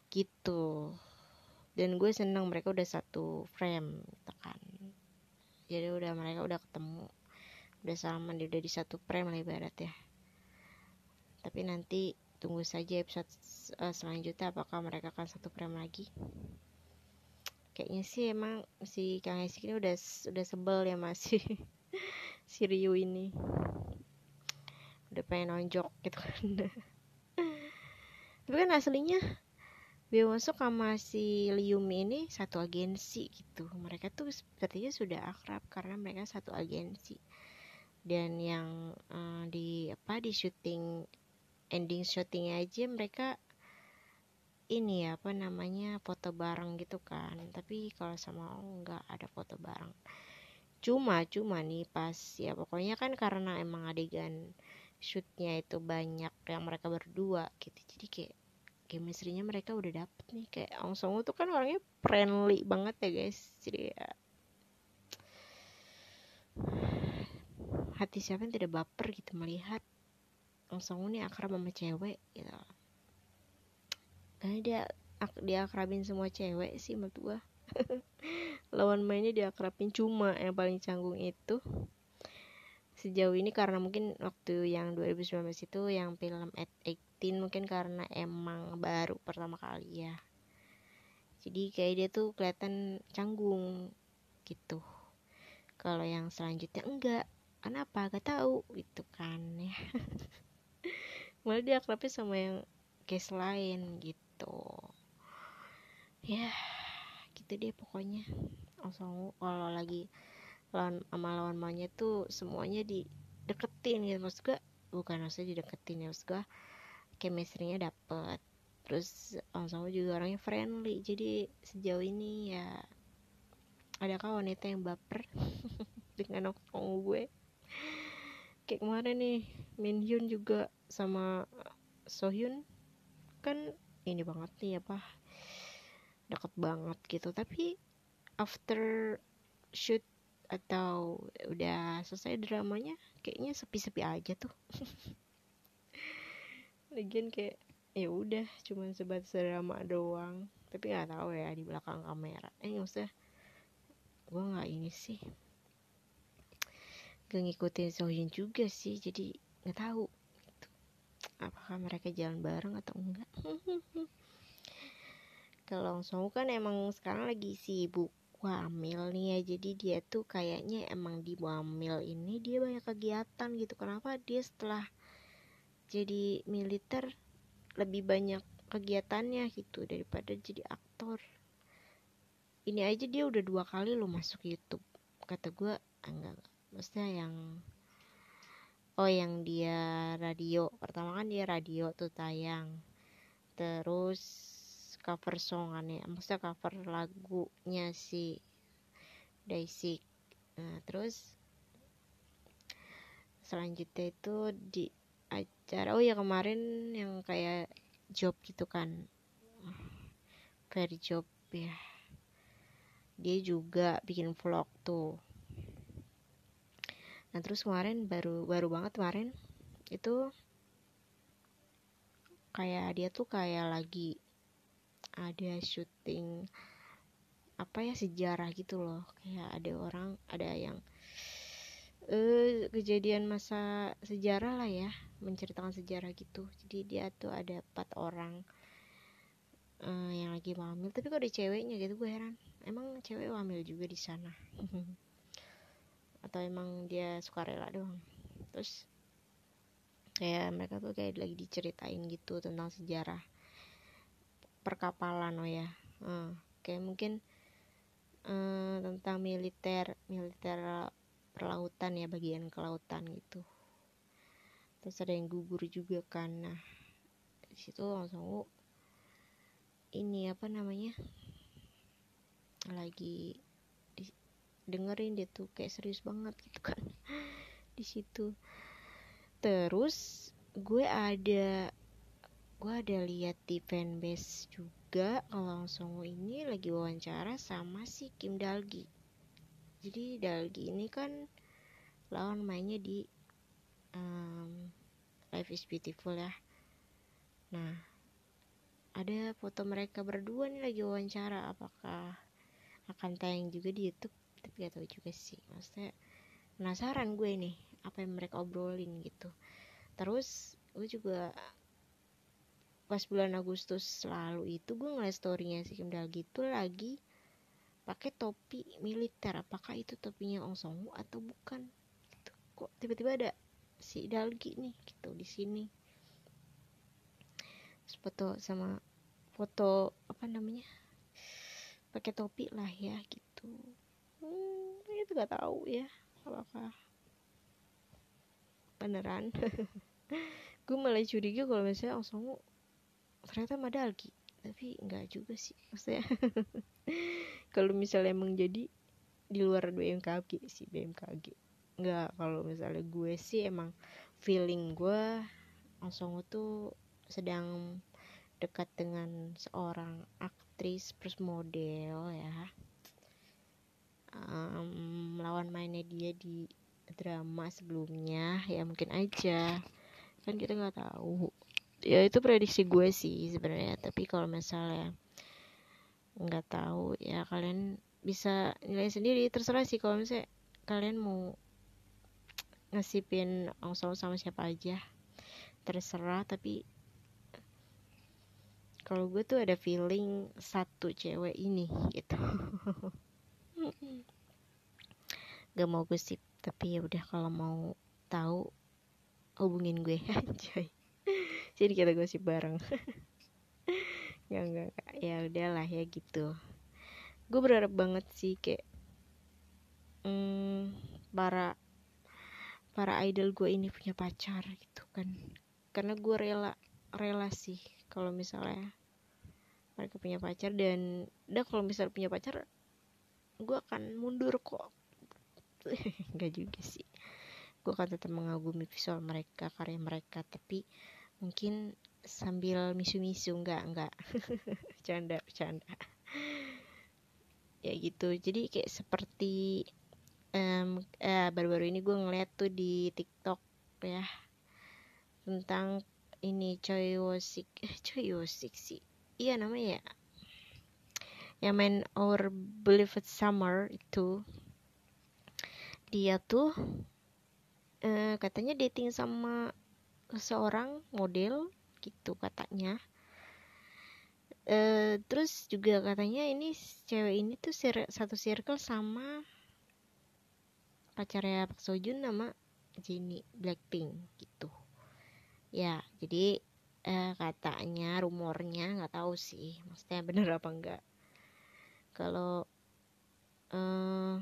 Gitu. 0.08 0.96
Dan 1.76 2.00
gue 2.00 2.10
seneng 2.10 2.48
mereka 2.48 2.72
udah 2.72 2.88
satu 2.88 3.44
frame 3.52 4.00
gitu 4.08 4.32
kan. 4.40 4.58
Jadi 5.68 5.92
udah 5.92 6.16
mereka 6.16 6.40
udah 6.42 6.58
ketemu. 6.58 7.06
Udah 7.84 7.94
salaman 8.00 8.40
udah 8.40 8.60
di 8.64 8.70
satu 8.72 8.96
frame 9.04 9.30
lah 9.30 9.38
ibarat 9.44 9.76
ya 9.78 9.92
tapi 11.48 11.64
nanti 11.64 12.12
tunggu 12.38 12.60
saja 12.60 13.00
episode 13.00 13.24
uh, 13.80 13.88
selanjutnya 13.94 14.52
apakah 14.52 14.84
mereka 14.84 15.10
akan 15.14 15.26
satu 15.26 15.48
frame 15.48 15.80
lagi. 15.80 16.04
Kayaknya 17.72 18.02
sih 18.04 18.24
emang 18.28 18.66
si 18.82 19.22
Kang 19.22 19.40
Esik 19.40 19.70
ini 19.70 19.78
udah 19.78 19.94
udah 20.34 20.44
sebel 20.44 20.84
ya 20.84 21.00
masih 21.00 21.40
si 22.52 22.66
Ryu 22.66 22.92
ini 22.98 23.30
udah 25.12 25.24
pengen 25.24 25.54
nonjok 25.54 25.88
gitu 26.04 26.18
kan. 26.18 26.44
Tapi 28.48 28.56
kan 28.64 28.70
aslinya 28.72 29.20
masuk 30.08 30.56
sama 30.56 30.96
si 30.96 31.52
Liumi 31.52 32.08
ini 32.08 32.20
satu 32.32 32.64
agensi 32.64 33.28
gitu. 33.28 33.68
Mereka 33.76 34.08
tuh 34.08 34.32
sepertinya 34.32 34.88
sudah 34.88 35.20
akrab 35.28 35.60
karena 35.68 36.00
mereka 36.00 36.24
satu 36.24 36.56
agensi. 36.56 37.20
Dan 38.00 38.40
yang 38.40 38.96
uh, 39.12 39.44
di 39.52 39.92
apa 39.92 40.16
di 40.24 40.32
syuting 40.32 41.04
ending 41.68 42.08
syuting 42.08 42.56
aja 42.56 42.88
mereka 42.88 43.36
ini 44.72 45.04
ya 45.04 45.20
apa 45.20 45.28
namanya 45.36 46.00
foto 46.00 46.32
bareng 46.32 46.80
gitu 46.80 47.04
kan. 47.04 47.36
Tapi 47.52 47.92
kalau 47.92 48.16
sama 48.16 48.48
nggak 48.80 49.04
ada 49.12 49.28
foto 49.28 49.60
bareng. 49.60 49.92
Cuma 50.80 51.20
cuma 51.28 51.60
nih 51.60 51.84
pas 51.84 52.16
ya 52.40 52.56
pokoknya 52.56 52.96
kan 52.96 53.12
karena 53.12 53.60
emang 53.60 53.84
adegan 53.84 54.56
shootnya 54.98 55.62
itu 55.62 55.78
banyak 55.78 56.34
yang 56.46 56.62
mereka 56.66 56.90
berdua 56.90 57.46
gitu. 57.62 57.78
Jadi 57.96 58.06
kayak 58.10 58.34
chemistry-nya 58.88 59.46
mereka 59.46 59.76
udah 59.76 60.04
dapet 60.04 60.24
nih. 60.34 60.46
Kayak 60.50 60.72
Ong 60.82 60.98
Song 60.98 61.14
tuh 61.22 61.34
kan 61.36 61.46
orangnya 61.50 61.78
friendly 62.02 62.66
banget 62.66 62.96
ya 63.02 63.10
guys. 63.14 63.38
Jadi 63.62 63.94
ya 63.94 64.06
hati 67.98 68.22
siapa 68.22 68.46
yang 68.46 68.54
tidak 68.54 68.70
baper 68.74 69.10
gitu 69.10 69.34
melihat 69.34 69.82
Ong 70.70 70.82
Song 70.82 71.06
ini 71.10 71.22
akrab 71.22 71.54
sama 71.54 71.70
cewek 71.70 72.18
gitu. 72.34 72.50
Karena 74.38 74.58
dia 74.62 74.80
dia 75.42 75.66
akrabin 75.66 76.06
semua 76.06 76.30
cewek 76.30 76.78
sih 76.78 76.94
menurut 76.94 77.16
gua. 77.18 77.38
Lawan 78.76 79.04
mainnya 79.04 79.34
dia 79.34 79.46
akrabin 79.50 79.90
cuma 79.90 80.32
yang 80.38 80.54
paling 80.54 80.80
canggung 80.80 81.18
itu 81.18 81.60
sejauh 82.98 83.38
ini 83.38 83.54
karena 83.54 83.78
mungkin 83.78 84.18
waktu 84.18 84.74
yang 84.74 84.98
2019 84.98 85.54
itu 85.54 85.80
yang 85.86 86.18
film 86.18 86.50
at 86.58 86.66
18 86.82 87.38
mungkin 87.38 87.62
karena 87.62 88.02
emang 88.10 88.74
baru 88.82 89.14
pertama 89.22 89.54
kali 89.54 90.02
ya. 90.02 90.14
Jadi 91.38 91.70
kayak 91.70 91.94
dia 91.94 92.08
tuh 92.10 92.34
kelihatan 92.34 92.98
canggung 93.14 93.94
gitu. 94.42 94.82
Kalau 95.78 96.02
yang 96.02 96.34
selanjutnya 96.34 96.82
enggak 96.82 97.24
kenapa? 97.62 98.10
Gak 98.10 98.34
tahu 98.34 98.66
gitu 98.74 99.06
kan 99.14 99.38
ya. 99.62 99.70
Malah 101.46 101.62
dia 101.62 101.78
akrabnya 101.78 102.10
sama 102.10 102.34
yang 102.34 102.56
case 103.06 103.30
lain 103.30 104.02
gitu. 104.02 104.58
Ya 106.26 106.50
gitu 107.38 107.54
deh 107.54 107.70
pokoknya. 107.70 108.26
Langsung 108.82 109.30
kalau 109.38 109.70
lagi 109.70 110.10
lawan 110.72 111.00
sama 111.08 111.28
lawan 111.32 111.56
maunya 111.56 111.88
tuh 111.96 112.28
semuanya 112.28 112.84
dideketin 112.84 114.04
gitu. 114.04 114.18
Maksud 114.20 114.42
gue 114.44 114.58
bukan 114.92 115.20
maksudnya 115.24 115.56
dideketin 115.56 116.04
ya 116.04 116.08
maksud 116.12 116.26
gue 116.28 116.42
chemistry-nya 117.18 117.90
dapet. 117.90 118.38
Terus 118.88 119.36
langsung 119.52 119.88
juga 119.88 120.20
orangnya 120.20 120.40
friendly. 120.40 121.00
Jadi 121.04 121.48
sejauh 121.64 122.04
ini 122.04 122.56
ya 122.56 122.68
adakah 123.98 124.40
wanita 124.40 124.70
yang 124.70 124.84
baper 124.84 125.26
dengan 126.18 126.52
nongkrong 126.52 127.04
gue? 127.04 127.22
Kayak 128.68 128.80
kemarin 128.84 129.16
nih 129.18 129.40
Min 129.80 130.04
Hyun 130.04 130.28
juga 130.28 130.68
sama 130.92 131.48
Sohyun 132.08 132.64
kan 133.44 133.56
ini 134.08 134.24
banget 134.24 134.50
nih 134.60 134.80
apa 134.80 135.00
deket 136.28 136.52
banget 136.56 136.98
gitu. 137.08 137.32
Tapi 137.32 137.76
after 138.36 139.16
shoot 139.72 140.04
atau 140.48 141.20
udah 141.48 142.00
selesai 142.04 142.40
dramanya 142.40 142.96
kayaknya 143.20 143.52
sepi-sepi 143.52 144.00
aja 144.00 144.32
tuh. 144.34 144.52
Lagian 146.96 147.28
kayak 147.28 147.60
ya 147.92 148.08
udah 148.08 148.48
cuman 148.64 148.96
sebatas 148.96 149.36
drama 149.36 149.80
doang. 149.84 150.48
Tapi 150.72 150.92
nggak 150.92 151.12
tahu 151.12 151.36
ya 151.36 151.52
di 151.52 151.64
belakang 151.64 152.00
kamera. 152.04 152.48
Eh 152.64 152.72
nggak 152.72 152.88
usah 152.88 153.08
gue 154.28 154.42
nggak 154.42 154.68
ini 154.68 154.90
sih. 154.92 155.20
Gak 157.28 157.44
ngikutin 157.44 157.92
Sohyun 157.92 158.32
juga 158.32 158.64
sih 158.72 158.96
jadi 158.96 159.36
nggak 159.68 159.84
tahu 159.84 160.08
gitu. 160.48 160.68
apakah 161.44 161.76
mereka 161.76 162.08
jalan 162.08 162.40
bareng 162.40 162.72
atau 162.80 162.94
enggak 162.96 163.28
kalau 165.68 166.00
Song 166.00 166.32
kan 166.32 166.48
emang 166.48 166.88
sekarang 166.96 167.28
lagi 167.28 167.52
sibuk 167.52 168.08
wamil 168.38 169.10
nih 169.10 169.26
ya. 169.34 169.38
Jadi 169.54 169.70
dia 169.74 169.98
tuh 170.02 170.22
kayaknya 170.26 170.86
emang 170.90 171.22
di 171.26 171.34
wamil 171.38 172.02
ini 172.02 172.38
dia 172.38 172.62
banyak 172.62 172.82
kegiatan 172.82 173.50
gitu. 173.58 173.74
Kenapa 173.74 174.18
dia 174.22 174.40
setelah 174.42 174.84
jadi 175.88 176.44
militer 176.46 177.10
lebih 177.78 178.04
banyak 178.04 178.42
kegiatannya 178.68 179.50
gitu 179.54 179.86
daripada 179.88 180.34
jadi 180.34 180.62
aktor? 180.68 181.18
Ini 182.68 182.84
aja 182.84 183.08
dia 183.08 183.24
udah 183.24 183.40
dua 183.40 183.64
kali 183.64 183.96
lo 183.96 184.04
masuk 184.04 184.44
YouTube. 184.44 184.84
Kata 185.24 185.48
gue 185.48 185.74
enggak, 186.04 186.36
enggak. 186.36 186.52
Maksudnya 186.68 187.06
yang 187.24 187.34
oh 189.00 189.08
yang 189.08 189.40
dia 189.46 190.14
radio. 190.20 190.68
Pertama 190.76 191.16
kan 191.16 191.32
dia 191.32 191.48
radio 191.48 191.94
tuh 191.96 192.12
tayang. 192.12 192.82
Terus 193.56 194.20
cover 195.08 195.40
songannya 195.40 196.04
maksudnya 196.04 196.36
cover 196.36 196.84
lagunya 196.84 197.96
si 197.96 198.36
Daisy. 199.48 200.04
Nah 200.60 200.84
terus 200.84 201.32
selanjutnya 203.40 204.12
itu 204.12 204.52
di 204.52 204.92
acara 205.32 205.96
oh 205.96 206.04
ya 206.04 206.12
kemarin 206.12 206.92
yang 206.92 207.24
kayak 207.24 207.72
job 208.12 208.36
gitu 208.44 208.68
kan. 208.68 209.08
Very 210.68 211.00
job 211.00 211.24
ya. 211.48 211.72
Dia 213.16 213.40
juga 213.40 214.04
bikin 214.04 214.36
vlog 214.36 214.68
tuh. 214.84 215.16
Nah 217.32 217.40
terus 217.40 217.64
kemarin 217.64 218.04
baru 218.04 218.44
baru 218.44 218.68
banget 218.68 219.00
kemarin 219.00 219.32
itu 219.88 220.28
kayak 222.52 223.00
dia 223.00 223.08
tuh 223.08 223.24
kayak 223.24 223.72
lagi 223.72 224.20
ada 225.18 225.58
syuting 225.58 226.46
apa 227.58 227.78
ya 227.82 227.94
sejarah 227.98 228.54
gitu 228.54 228.78
loh. 228.78 229.02
Kayak 229.18 229.48
ada 229.50 229.72
orang 229.74 230.08
ada 230.30 230.50
yang 230.54 230.78
eh 232.08 232.70
kejadian 232.72 233.28
masa 233.28 233.92
sejarah 234.00 234.56
lah 234.56 234.70
ya 234.70 234.90
menceritakan 235.20 235.74
sejarah 235.74 236.14
gitu. 236.14 236.46
Jadi 236.64 236.78
dia 236.86 237.10
tuh 237.10 237.34
ada 237.34 237.60
empat 237.74 237.88
orang 237.98 238.46
uh, 239.82 240.12
yang 240.14 240.30
lagi 240.30 240.54
hamil. 240.54 240.94
Tapi 240.94 241.10
kok 241.10 241.18
ada 241.18 241.30
ceweknya 241.30 241.74
gitu 241.76 241.98
gue 241.98 242.10
heran. 242.10 242.34
Emang 242.62 243.02
cewek 243.02 243.28
hamil 243.28 243.60
juga 243.66 243.90
di 243.90 243.98
sana? 243.98 244.30
Atau 246.24 246.40
emang 246.42 246.86
dia 246.86 247.18
suka 247.22 247.42
rela 247.42 247.66
doang? 247.74 247.98
Terus 248.54 248.86
kayak 250.18 250.50
mereka 250.50 250.82
tuh 250.82 250.94
kayak 250.94 251.14
lagi 251.18 251.34
diceritain 251.38 252.02
gitu 252.10 252.42
tentang 252.42 252.74
sejarah 252.74 253.22
perkapalan 254.68 255.40
oh 255.40 255.48
ya. 255.48 255.68
Uh, 256.04 256.36
kayak 256.60 256.84
mungkin 256.84 257.24
uh, 258.28 258.76
tentang 258.84 259.24
militer 259.24 259.96
militer 260.12 260.60
perlautan 261.32 261.96
ya 261.96 262.04
bagian 262.04 262.52
kelautan 262.52 263.08
gitu. 263.08 263.40
Terus 264.84 265.00
ada 265.00 265.16
yang 265.16 265.32
gugur 265.32 265.64
juga 265.64 266.04
kan. 266.04 266.28
Nah 266.44 266.60
di 267.48 267.56
situ 267.56 267.80
langsung 267.80 268.20
oh, 268.20 268.46
ini 269.96 270.28
apa 270.28 270.52
namanya 270.52 270.92
lagi 272.68 273.40
dengerin 274.68 275.16
dia 275.16 275.24
tuh 275.32 275.48
kayak 275.56 275.72
serius 275.72 276.04
banget 276.04 276.36
gitu 276.44 276.60
kan 276.60 276.82
di 277.72 277.84
situ. 277.86 278.36
Terus 279.40 280.28
gue 280.52 280.84
ada 280.84 281.72
gue 282.58 282.72
ada 282.74 282.98
lihat 283.06 283.38
di 283.46 283.62
fanbase 283.62 284.50
juga 284.50 285.22
kalau 285.30 285.62
langsung 285.62 286.02
ini 286.02 286.42
lagi 286.42 286.74
wawancara 286.74 287.38
sama 287.38 287.86
si 287.86 288.10
Kim 288.18 288.34
Dalgi 288.38 288.98
jadi 289.78 290.18
Dalgi 290.18 290.74
ini 290.74 290.90
kan 290.90 291.30
lawan 292.10 292.42
mainnya 292.42 292.82
di 292.82 293.06
um, 293.94 294.74
Life 295.30 295.54
is 295.54 295.62
Beautiful 295.70 296.18
ya. 296.18 296.32
Nah 297.54 297.78
ada 298.98 299.30
foto 299.38 299.62
mereka 299.62 300.02
berdua 300.02 300.50
nih 300.50 300.62
lagi 300.66 300.82
wawancara. 300.82 301.46
Apakah 301.54 302.10
akan 302.90 303.10
tayang 303.14 303.54
juga 303.54 303.70
di 303.70 303.86
YouTube? 303.86 304.14
Tapi 304.42 304.66
gak 304.66 304.74
tahu 304.74 304.86
juga 304.90 305.10
sih. 305.14 305.38
Maksudnya 305.54 305.94
penasaran 306.58 307.14
gue 307.14 307.30
nih 307.38 307.54
apa 307.86 308.02
yang 308.02 308.18
mereka 308.18 308.42
obrolin 308.42 308.98
gitu. 309.06 309.30
Terus 309.94 310.58
gue 310.74 310.90
juga 310.90 311.30
pas 312.88 313.04
bulan 313.04 313.36
Agustus 313.36 313.84
lalu 314.08 314.56
itu 314.56 314.72
gue 314.72 314.88
ngeliat 314.88 315.12
storynya 315.12 315.60
si 315.68 315.76
Kim 315.76 315.92
Dalgi 315.92 316.24
itu 316.24 316.40
lagi 316.40 316.96
pakai 317.84 318.12
topi 318.16 318.64
militer. 318.80 319.36
Apakah 319.36 319.76
itu 319.76 319.92
topinya 320.00 320.40
Ong 320.48 320.56
Song 320.56 320.88
atau 320.96 321.20
bukan? 321.20 321.68
Gitu. 322.08 322.32
kok 322.56 322.72
tiba-tiba 322.80 323.10
ada 323.20 323.30
si 323.76 324.08
Dalgi 324.08 324.56
nih 324.56 324.72
gitu 324.88 325.12
di 325.12 325.28
sini. 325.28 325.64
Foto 328.00 328.40
sama 328.40 328.80
foto 329.36 329.92
apa 330.08 330.24
namanya 330.24 330.64
pakai 331.92 332.12
topi 332.16 332.48
lah 332.56 332.68
ya 332.72 332.96
gitu. 333.08 333.48
Hmm, 334.24 334.80
itu 334.96 335.12
gak 335.12 335.36
tahu 335.36 335.68
ya 335.68 335.84
apakah 336.24 336.72
beneran. 338.80 339.28
Gue 340.68 340.76
malah 340.76 341.00
curiga 341.04 341.48
kalau 341.48 341.64
misalnya 341.64 341.96
Ong 341.96 342.04
Song 342.04 342.24
ternyata 343.28 343.54
sama 343.54 343.68
Dalgi 343.68 344.10
tapi 344.42 344.78
enggak 344.80 345.10
juga 345.10 345.34
sih 345.34 345.56
maksudnya. 345.70 346.02
Kalau 347.54 347.72
misalnya 347.74 348.14
emang 348.14 348.32
jadi 348.38 348.70
di 349.28 349.40
luar 349.44 349.68
BMKG 349.76 350.40
sih 350.48 350.64
BMKG 350.72 351.36
nggak 351.78 352.18
kalau 352.18 352.42
misalnya 352.42 352.82
gue 352.82 353.14
sih 353.14 353.46
emang 353.46 353.70
feeling 354.18 354.74
gue 354.74 355.22
langsung 355.78 356.18
tuh 356.26 356.74
sedang 357.06 357.78
dekat 358.42 358.66
dengan 358.74 359.30
seorang 359.38 360.02
aktris 360.18 360.90
plus 360.96 361.20
model 361.22 362.10
ya. 362.10 362.36
Um, 364.10 365.20
lawan 365.22 365.54
mainnya 365.54 365.86
dia 365.86 366.10
di 366.16 366.50
drama 366.98 367.46
sebelumnya 367.52 368.42
ya 368.50 368.66
mungkin 368.66 368.90
aja. 368.90 369.62
Kan 370.26 370.34
kita 370.34 370.58
nggak 370.58 370.82
tahu 370.82 371.30
ya 371.82 372.02
itu 372.02 372.18
prediksi 372.18 372.66
gue 372.66 372.90
sih 372.90 373.34
sebenarnya. 373.34 373.78
Tapi 373.78 374.02
kalau 374.06 374.26
misalnya 374.26 374.94
nggak 376.18 376.46
tahu 376.50 376.98
ya 376.98 377.22
kalian 377.26 377.78
bisa 378.02 378.54
nilai 378.66 378.90
sendiri. 378.90 379.30
Terserah 379.30 379.66
sih 379.66 379.78
kalau 379.78 379.98
misalnya 379.98 380.26
kalian 380.66 380.98
mau 380.98 381.34
ngasipin 382.74 383.50
langsung 383.62 383.94
sama 383.94 384.18
siapa 384.18 384.50
aja. 384.50 384.78
Terserah 385.62 386.26
tapi 386.26 386.66
kalau 388.86 389.12
gue 389.12 389.20
tuh 389.20 389.36
ada 389.36 389.52
feeling 389.52 390.32
satu 390.40 390.94
cewek 390.94 391.36
ini 391.36 391.68
gitu. 391.92 392.16
Gak 395.58 395.68
mau 395.68 395.84
gosip 395.84 396.22
tapi 396.38 396.78
ya 396.78 396.80
udah 396.80 397.02
kalau 397.10 397.28
mau 397.28 397.74
tahu 398.06 398.48
hubungin 399.36 399.82
gue 399.82 399.98
aja 400.16 400.77
jadi 401.58 401.72
kita 401.74 401.92
gosip 401.98 402.22
bareng. 402.22 402.56
Ya 404.28 404.44
enggak 404.44 404.76
ya 405.00 405.24
udahlah 405.24 405.64
ya 405.64 405.88
gitu. 405.88 406.36
Gue 407.32 407.40
berharap 407.40 407.72
banget 407.72 408.04
sih 408.12 408.36
kayak 408.36 408.60
hmm, 410.04 410.76
para 411.16 411.56
para 412.76 413.00
idol 413.08 413.32
gue 413.32 413.48
ini 413.48 413.72
punya 413.72 413.96
pacar 413.96 414.44
gitu 414.44 414.84
kan. 414.92 415.08
Karena 415.72 415.96
gue 415.96 416.16
rela 416.20 416.52
rela 416.92 417.32
sih 417.32 417.56
kalau 417.88 418.12
misalnya 418.12 418.68
mereka 419.80 419.96
punya 419.96 420.20
pacar 420.20 420.52
dan 420.52 421.08
udah 421.32 421.44
kalau 421.48 421.64
misalnya 421.64 421.96
punya 421.96 422.12
pacar 422.12 422.44
gue 423.40 423.56
akan 423.64 423.96
mundur 423.96 424.36
kok. 424.44 424.76
Nggak 426.12 426.32
juga 426.36 426.60
sih. 426.60 426.84
Gue 427.64 427.72
akan 427.72 427.96
tetap 427.96 428.12
mengagumi 428.12 428.68
visual 428.68 429.00
mereka 429.00 429.48
karya 429.56 429.80
mereka 429.80 430.20
tapi 430.28 430.68
mungkin 431.18 431.74
sambil 432.06 432.72
misu-misu 432.72 433.34
enggak 433.34 433.62
enggak. 433.66 433.92
Canda 434.86 435.18
canda 435.34 435.68
ya 437.62 437.72
gitu. 437.74 438.14
Jadi 438.16 438.48
kayak 438.48 438.70
seperti 438.70 439.66
um, 440.32 440.80
eh, 441.02 441.28
baru-baru 441.34 441.68
ini 441.68 441.80
gue 441.82 441.96
ngeliat 441.96 442.30
tuh 442.38 442.50
di 442.50 442.88
TikTok 442.94 443.40
ya 443.84 444.04
tentang 445.28 445.84
ini 446.24 446.56
Choi 446.62 446.96
Wosik. 446.98 447.46
Eh 447.60 447.74
Choi 447.84 448.14
Wosik 448.16 448.54
sih? 448.56 448.80
Iya 449.18 449.38
namanya 449.38 449.78
ya? 449.78 449.84
Yang 451.38 451.54
main 451.54 451.76
Our 451.94 452.32
Beloved 452.64 453.06
Summer 453.06 453.70
itu. 453.70 454.22
Dia 455.88 456.18
tuh 456.18 456.52
eh, 457.84 458.18
katanya 458.18 458.58
dating 458.58 458.90
sama 458.90 459.54
seorang 460.16 460.80
model 460.96 461.52
gitu 461.84 462.16
katanya. 462.16 462.80
E, 464.48 464.58
terus 465.04 465.44
juga 465.52 465.84
katanya 465.84 466.24
ini 466.24 466.56
cewek 466.88 467.16
ini 467.20 467.36
tuh 467.36 467.52
satu 467.92 468.16
circle 468.16 468.56
sama 468.56 469.20
pacarnya 470.96 471.44
Pak 471.44 471.60
Sojun 471.60 472.00
nama 472.00 472.32
Jennie 472.80 473.28
Blackpink 473.36 473.92
gitu. 474.16 474.48
Ya 475.52 475.84
jadi 476.00 476.40
eh, 476.88 477.12
katanya 477.20 478.00
rumornya 478.00 478.80
nggak 478.80 478.94
tahu 478.96 479.12
sih 479.18 479.60
maksudnya 479.68 480.00
bener 480.00 480.26
apa 480.32 480.48
enggak 480.48 480.82
kalau 481.92 482.48
eh, 483.52 484.14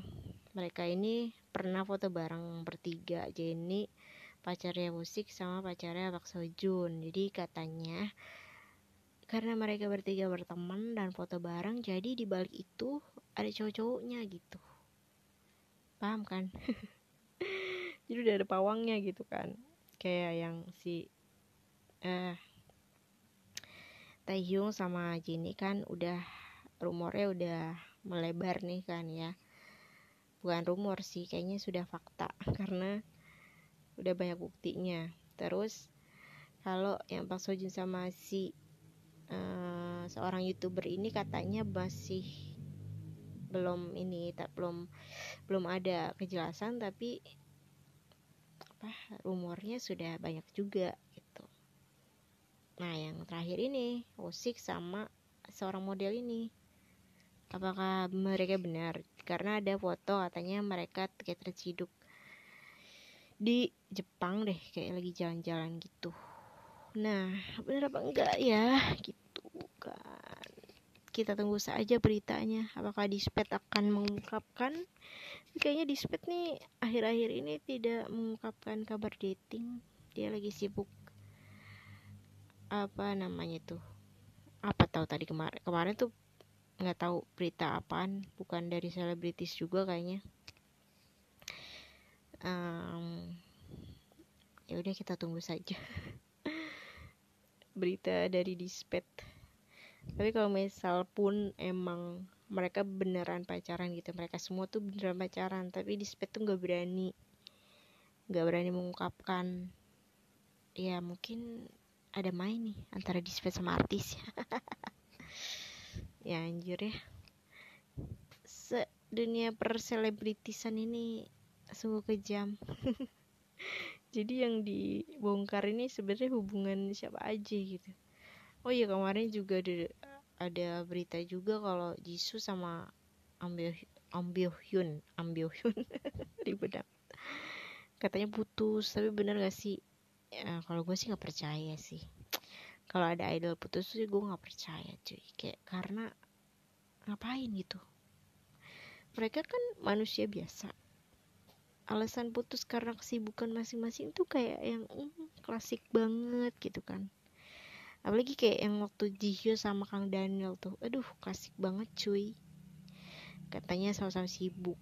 mereka 0.51 0.83
ini 0.83 1.31
pernah 1.53 1.87
foto 1.87 2.11
bareng 2.11 2.65
bertiga 2.67 3.29
Jennie 3.31 3.87
pacarnya 4.47 4.95
musik 4.95 5.27
sama 5.27 5.59
pacarnya 5.59 6.07
Pak 6.15 6.23
Sojun 6.23 7.03
jadi 7.03 7.23
katanya 7.35 8.15
karena 9.27 9.59
mereka 9.59 9.91
bertiga 9.91 10.31
berteman 10.31 10.95
dan 10.95 11.11
foto 11.11 11.43
bareng 11.43 11.83
jadi 11.83 12.15
di 12.15 12.23
balik 12.23 12.55
itu 12.55 13.03
ada 13.35 13.51
cowok-cowoknya 13.51 14.23
gitu. 14.23 14.59
Paham 15.99 16.23
kan? 16.23 16.47
Jadi 18.07 18.17
udah 18.23 18.33
ada 18.39 18.47
pawangnya 18.47 18.97
gitu 19.03 19.27
kan. 19.27 19.51
Kayak 19.99 20.33
yang 20.47 20.55
si 20.79 21.11
eh 21.99 22.39
Taehyung 24.23 24.71
sama 24.71 25.19
Jinny 25.19 25.59
kan 25.59 25.83
udah 25.91 26.23
rumornya 26.79 27.27
udah 27.35 27.61
melebar 28.07 28.63
nih 28.63 28.81
kan 28.87 29.11
ya. 29.11 29.35
Bukan 30.39 30.63
rumor 30.63 31.03
sih 31.03 31.27
kayaknya 31.27 31.59
sudah 31.59 31.83
fakta. 31.83 32.31
Karena 32.57 33.03
udah 33.97 34.13
banyak 34.13 34.37
buktinya. 34.37 35.09
Terus 35.35 35.89
kalau 36.61 36.97
yang 37.11 37.25
Pak 37.25 37.41
Sojun 37.41 37.73
sama 37.73 38.09
si 38.13 38.53
uh, 39.33 40.05
seorang 40.07 40.45
youtuber 40.45 40.85
ini 40.85 41.11
katanya 41.11 41.67
masih 41.67 42.23
belum 43.47 43.95
ini 43.95 44.35
tak 44.35 44.51
belum 44.53 44.91
belum 45.47 45.63
ada 45.71 46.11
kejelasan 46.19 46.83
tapi 46.83 47.23
apa 48.59 48.91
rumornya 49.25 49.81
sudah 49.81 50.19
banyak 50.21 50.45
juga 50.53 50.93
gitu. 51.15 51.45
Nah 52.77 52.93
yang 52.93 53.25
terakhir 53.25 53.57
ini 53.57 54.05
Osik 54.19 54.61
sama 54.61 55.09
seorang 55.49 55.81
model 55.81 56.13
ini. 56.13 56.51
Apakah 57.47 58.11
mereka 58.11 58.59
benar? 58.59 59.01
Karena 59.23 59.63
ada 59.63 59.79
foto 59.79 60.19
katanya 60.19 60.59
mereka 60.59 61.07
kayak 61.15 61.47
terciduk 61.47 61.87
di 63.37 63.69
Jepang 63.87 64.43
deh 64.43 64.57
kayak 64.73 64.97
lagi 64.97 65.11
jalan-jalan 65.13 65.77
gitu. 65.77 66.11
Nah 66.97 67.31
benar 67.61 67.93
apa 67.93 67.99
enggak 68.01 68.35
ya? 68.41 68.81
Gitu 68.97 69.45
kan. 69.77 70.51
Kita 71.13 71.33
tunggu 71.33 71.57
saja 71.57 71.97
beritanya 71.97 72.69
apakah 72.77 73.09
Dispet 73.09 73.49
akan 73.49 73.89
mengungkapkan? 73.89 74.73
Kayaknya 75.57 75.85
Dispet 75.89 76.21
nih 76.29 76.57
akhir-akhir 76.81 77.29
ini 77.33 77.53
tidak 77.61 78.09
mengungkapkan 78.09 78.85
kabar 78.85 79.13
dating. 79.17 79.81
Dia 80.13 80.33
lagi 80.33 80.49
sibuk 80.49 80.89
apa 82.67 83.15
namanya 83.15 83.63
tuh 83.63 83.79
apa 84.59 84.83
tahu 84.91 85.07
tadi 85.07 85.23
kemarin 85.23 85.63
kemarin 85.63 85.95
tuh 85.95 86.11
nggak 86.83 86.99
tahu 86.99 87.23
berita 87.39 87.79
apaan 87.79 88.27
bukan 88.35 88.67
dari 88.67 88.91
selebritis 88.91 89.55
juga 89.55 89.87
kayaknya 89.87 90.19
um, 92.43 93.33
ya 94.67 94.77
udah 94.77 94.93
kita 94.93 95.15
tunggu 95.15 95.39
saja 95.39 95.77
berita 97.79 98.27
dari 98.27 98.53
Dispet 98.57 99.05
tapi 100.17 100.31
kalau 100.31 100.49
misal 100.49 101.05
pun 101.07 101.51
emang 101.57 102.25
mereka 102.47 102.87
beneran 102.87 103.43
pacaran 103.43 103.91
gitu 103.91 104.15
mereka 104.15 104.39
semua 104.39 104.65
tuh 104.71 104.79
beneran 104.79 105.19
pacaran 105.19 105.67
tapi 105.67 105.99
di 105.99 106.07
spet 106.07 106.31
tuh 106.31 106.47
nggak 106.47 106.59
berani 106.63 107.11
nggak 108.27 108.43
berani 108.43 108.71
mengungkapkan. 108.75 109.71
Ya 110.77 110.99
mungkin 110.99 111.71
ada 112.11 112.29
main 112.35 112.71
nih 112.71 112.77
antara 112.91 113.23
di 113.23 113.31
spet 113.31 113.55
sama 113.55 113.77
artis 113.79 114.19
ya 116.27 116.43
anjir 116.43 116.77
ya. 116.91 116.95
Se 118.43 118.83
dunia 119.07 119.55
perselebritisan 119.55 120.75
ini 120.75 121.23
sungguh 121.73 122.03
kejam. 122.05 122.55
Jadi 124.15 124.33
yang 124.45 124.63
dibongkar 124.63 125.67
ini 125.67 125.91
sebenarnya 125.91 126.31
hubungan 126.31 126.95
siapa 126.95 127.19
aja 127.21 127.57
gitu. 127.57 127.91
Oh 128.63 128.71
iya 128.71 128.87
kemarin 128.87 129.27
juga 129.31 129.59
ada 129.59 129.87
ada 130.37 130.69
berita 130.85 131.17
juga 131.25 131.57
kalau 131.59 131.91
Jisoo 131.99 132.37
sama 132.37 132.87
Ambyo 133.41 133.73
Ambyo 134.13 134.53
Hyun 134.69 135.01
Ambyo 135.17 135.49
Hyun 135.49 135.75
ribet 136.45 136.81
katanya 137.97 138.29
putus 138.29 138.93
tapi 138.93 139.09
bener 139.09 139.41
gak 139.41 139.53
sih? 139.53 139.81
Ya, 140.29 140.61
kalau 140.69 140.85
gue 140.85 140.93
sih 140.93 141.09
nggak 141.09 141.23
percaya 141.23 141.73
sih. 141.79 142.03
Kalau 142.85 143.09
ada 143.09 143.31
idol 143.33 143.57
putus 143.57 143.89
sih 143.89 144.05
gue 144.05 144.21
nggak 144.21 144.43
percaya 144.43 144.93
cuy. 145.01 145.23
Kayak 145.33 145.59
karena 145.65 146.05
ngapain 147.09 147.49
gitu? 147.55 147.79
Mereka 149.17 149.41
kan 149.41 149.63
manusia 149.81 150.29
biasa 150.29 150.69
alasan 151.87 152.35
putus 152.35 152.67
karena 152.67 152.93
kesibukan 152.93 153.49
masing-masing 153.51 154.11
tuh 154.11 154.27
kayak 154.27 154.59
yang 154.59 154.83
mm, 154.85 155.41
klasik 155.41 155.83
banget 155.89 156.53
gitu 156.59 156.83
kan. 156.83 157.07
Apalagi 158.03 158.35
kayak 158.35 158.59
yang 158.63 158.79
waktu 158.83 159.11
Jihyo 159.15 159.55
sama 159.55 159.87
Kang 159.87 160.13
Daniel 160.13 160.59
tuh 160.59 160.75
aduh 160.83 161.07
klasik 161.23 161.55
banget 161.55 161.87
cuy. 161.95 162.37
Katanya 163.47 163.95
sama-sama 163.95 164.27
sibuk. 164.27 164.79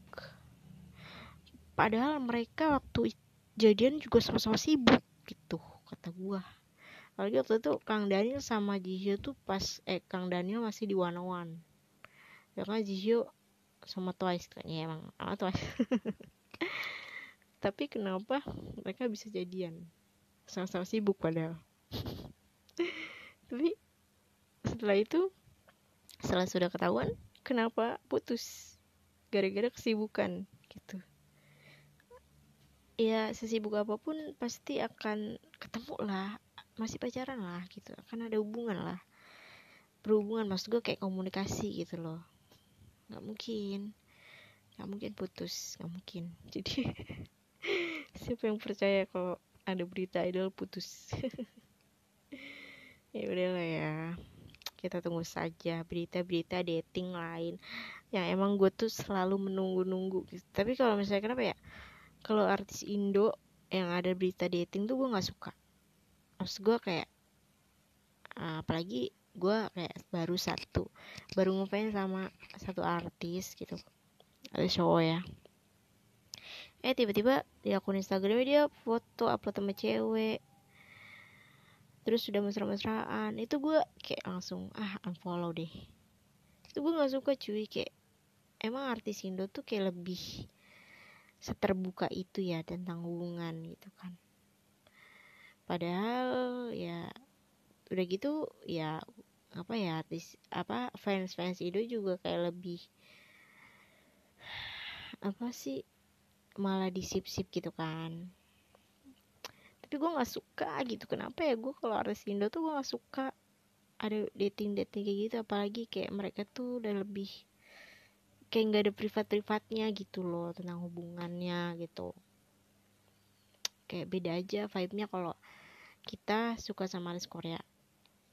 Padahal 1.77 2.19
mereka 2.19 2.81
waktu 2.81 3.13
jadian 3.55 4.01
juga 4.01 4.19
sama-sama 4.19 4.57
sibuk 4.57 5.01
gitu 5.29 5.61
kata 5.87 6.09
gua. 6.11 6.41
Apalagi 7.15 7.39
waktu 7.39 7.63
itu 7.63 7.71
Kang 7.87 8.11
Daniel 8.11 8.41
sama 8.41 8.81
Jihyo 8.81 9.21
tuh 9.21 9.37
pas 9.47 9.79
eh 9.85 10.03
Kang 10.03 10.27
Daniel 10.27 10.65
masih 10.65 10.89
di 10.89 10.97
One 10.97 11.21
One 11.21 11.75
ya 12.55 12.63
Jihyo 12.63 13.27
sama 13.83 14.15
Twice 14.15 14.47
kayaknya 14.47 14.87
emang 14.87 15.01
sama 15.19 15.35
Twice 15.35 15.59
tapi 17.65 17.89
kenapa 17.89 18.45
mereka 18.85 19.09
bisa 19.09 19.25
jadian? 19.33 19.89
Sama-sama 20.45 20.85
sibuk 20.85 21.17
padahal. 21.17 21.57
Tapi 23.49 23.73
setelah 24.61 25.01
itu 25.01 25.33
setelah 26.21 26.45
sudah 26.45 26.69
ketahuan 26.69 27.09
kenapa 27.41 27.97
putus? 28.05 28.77
Gara-gara 29.33 29.73
kesibukan 29.73 30.45
gitu. 30.69 31.01
Ya 33.01 33.33
sesibuk 33.33 33.73
apa 33.73 33.97
pun 33.97 34.13
pasti 34.37 34.77
akan 34.77 35.41
ketemu 35.57 35.95
lah. 36.05 36.37
Masih 36.77 37.01
pacaran 37.01 37.41
lah 37.41 37.65
gitu. 37.73 37.97
Akan 37.97 38.29
ada 38.29 38.37
hubungan 38.37 38.77
lah. 38.77 39.01
Berhubungan 40.05 40.45
maksud 40.45 40.69
gue 40.69 40.85
kayak 40.85 41.01
komunikasi 41.01 41.81
gitu 41.81 41.97
loh. 41.97 42.21
Nggak 43.09 43.23
mungkin. 43.25 43.79
Nggak 44.77 44.87
mungkin 44.87 45.11
putus. 45.17 45.81
Nggak 45.81 45.91
mungkin. 45.91 46.23
Jadi 46.53 46.85
siapa 48.15 48.47
yang 48.47 48.57
percaya 48.57 49.05
kalau 49.11 49.35
ada 49.65 49.83
berita 49.83 50.23
idol 50.23 50.49
putus? 50.53 51.11
Ya 53.15 53.31
udahlah 53.31 53.63
ya. 53.63 53.95
Kita 54.75 54.99
tunggu 54.99 55.23
saja 55.23 55.87
berita-berita 55.87 56.59
dating 56.67 57.15
lain. 57.15 57.55
Yang 58.11 58.25
emang 58.35 58.59
gue 58.59 58.67
tuh 58.75 58.91
selalu 58.91 59.47
menunggu-nunggu 59.47 60.27
gitu. 60.27 60.43
tapi 60.51 60.75
kalau 60.75 60.99
misalnya 60.99 61.23
kenapa 61.23 61.43
ya? 61.47 61.55
Kalau 62.27 62.43
artis 62.43 62.83
Indo 62.83 63.31
yang 63.71 63.87
ada 63.87 64.11
berita 64.11 64.51
dating 64.51 64.83
tuh 64.83 64.99
gue 64.99 65.07
nggak 65.15 65.31
suka. 65.31 65.55
Maksud 66.43 66.59
gue 66.59 66.77
kayak 66.83 67.07
apalagi 68.35 69.15
gue 69.31 69.57
kayak 69.71 69.95
baru 70.11 70.35
satu 70.35 70.91
baru 71.39 71.55
ngefans 71.55 71.95
sama 71.95 72.27
satu 72.59 72.83
artis 72.83 73.55
gitu. 73.55 73.79
Ada 74.51 74.67
cowok 74.67 75.01
ya 75.07 75.19
eh 76.85 76.93
tiba-tiba 76.93 77.41
di 77.65 77.73
akun 77.73 77.97
Instagramnya 77.97 78.45
dia 78.45 78.61
foto 78.85 79.25
upload 79.25 79.57
sama 79.57 79.73
cewek. 79.73 80.37
Terus 82.05 82.21
sudah 82.21 82.45
mesra-mesraan. 82.45 83.41
Itu 83.41 83.57
gue 83.57 83.81
kayak 84.05 84.29
langsung 84.29 84.69
ah 84.77 85.01
unfollow 85.01 85.49
deh. 85.49 85.73
Itu 86.69 86.85
gue 86.85 86.93
nggak 86.93 87.17
suka 87.17 87.33
cuy. 87.33 87.65
Kayak 87.65 87.89
emang 88.61 88.85
artis 88.93 89.25
Indo 89.25 89.49
tuh 89.49 89.65
kayak 89.65 89.89
lebih 89.97 90.45
seterbuka 91.41 92.05
itu 92.13 92.45
ya 92.45 92.61
tentang 92.61 93.01
hubungan 93.01 93.65
gitu 93.65 93.89
kan. 93.97 94.13
Padahal 95.65 96.69
ya 96.69 97.09
udah 97.89 98.05
gitu 98.05 98.45
ya 98.69 99.01
apa 99.57 99.73
ya 99.73 100.05
artis 100.05 100.37
apa 100.53 100.93
fans 101.01 101.33
fans 101.33 101.57
Indo 101.65 101.81
juga 101.81 102.21
kayak 102.21 102.53
lebih 102.53 102.77
apa 105.25 105.49
sih 105.49 105.81
malah 106.55 106.91
disip-sip 106.91 107.47
gitu 107.51 107.71
kan. 107.75 108.29
Tapi 109.85 109.93
gue 110.01 110.09
nggak 110.17 110.31
suka 110.31 110.81
gitu. 110.89 111.05
Kenapa 111.05 111.45
ya? 111.45 111.53
Gue 111.53 111.75
kalau 111.77 111.95
artis 111.95 112.25
Indo 112.25 112.49
tuh 112.49 112.65
gue 112.65 112.71
nggak 112.73 112.89
suka 112.89 113.29
ada 114.01 114.27
dating 114.33 114.73
dating 114.73 115.03
kayak 115.05 115.19
gitu. 115.29 115.35
Apalagi 115.45 115.83
kayak 115.85 116.11
mereka 116.11 116.41
tuh 116.47 116.81
udah 116.81 117.05
lebih 117.05 117.29
kayak 118.49 118.65
nggak 118.71 118.83
ada 118.87 118.93
privat 118.95 119.25
privatnya 119.29 119.85
gitu 119.93 120.25
loh 120.25 120.55
tentang 120.57 120.81
hubungannya 120.81 121.77
gitu. 121.79 122.15
Kayak 123.85 124.07
beda 124.09 124.31
aja 124.41 124.61
vibe-nya 124.65 125.05
kalau 125.05 125.37
kita 126.05 126.57
suka 126.57 126.89
sama 126.89 127.13
artis 127.13 127.29
Korea. 127.29 127.61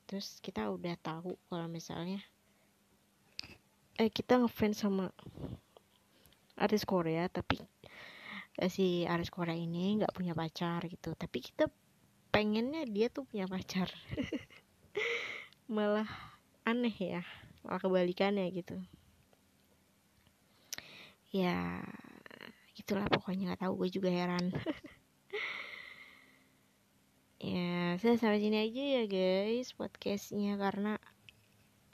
Terus 0.08 0.40
kita 0.40 0.68
udah 0.72 0.96
tahu 1.00 1.36
kalau 1.52 1.68
misalnya 1.68 2.20
eh 4.00 4.08
kita 4.08 4.40
ngefans 4.40 4.80
sama 4.80 5.12
artis 6.56 6.88
Korea 6.88 7.28
tapi 7.28 7.60
si 8.68 9.08
Aris 9.08 9.32
Korea 9.32 9.56
ini 9.56 10.00
nggak 10.00 10.12
punya 10.12 10.36
pacar 10.36 10.84
gitu. 10.88 11.16
Tapi 11.16 11.38
kita 11.40 11.70
pengennya 12.32 12.84
dia 12.88 13.08
tuh 13.08 13.28
punya 13.28 13.44
pacar. 13.48 13.88
Malah 15.74 16.08
aneh 16.62 16.94
ya 16.94 17.22
malah 17.62 17.78
kebalikannya 17.78 18.46
gitu. 18.50 18.74
Ya 21.30 21.82
gitulah 22.74 23.06
pokoknya 23.06 23.54
nggak 23.54 23.62
tahu 23.62 23.72
gue 23.86 23.88
juga 23.90 24.10
heran. 24.10 24.50
Ya 27.42 27.98
saya 27.98 28.14
sampai 28.22 28.38
sini 28.38 28.54
aja 28.54 29.02
ya 29.02 29.04
guys 29.10 29.74
podcastnya 29.74 30.54
karena 30.54 30.94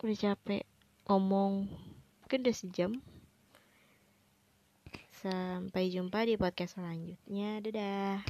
udah 0.05 0.13
capek 0.13 0.69
ngomong 1.09 1.73
mungkin 2.21 2.39
udah 2.45 2.53
sejam 2.53 3.01
sampai 5.19 5.91
jumpa 5.91 6.23
di 6.25 6.39
podcast 6.39 6.79
selanjutnya. 6.79 7.59
Dadah 7.59 8.23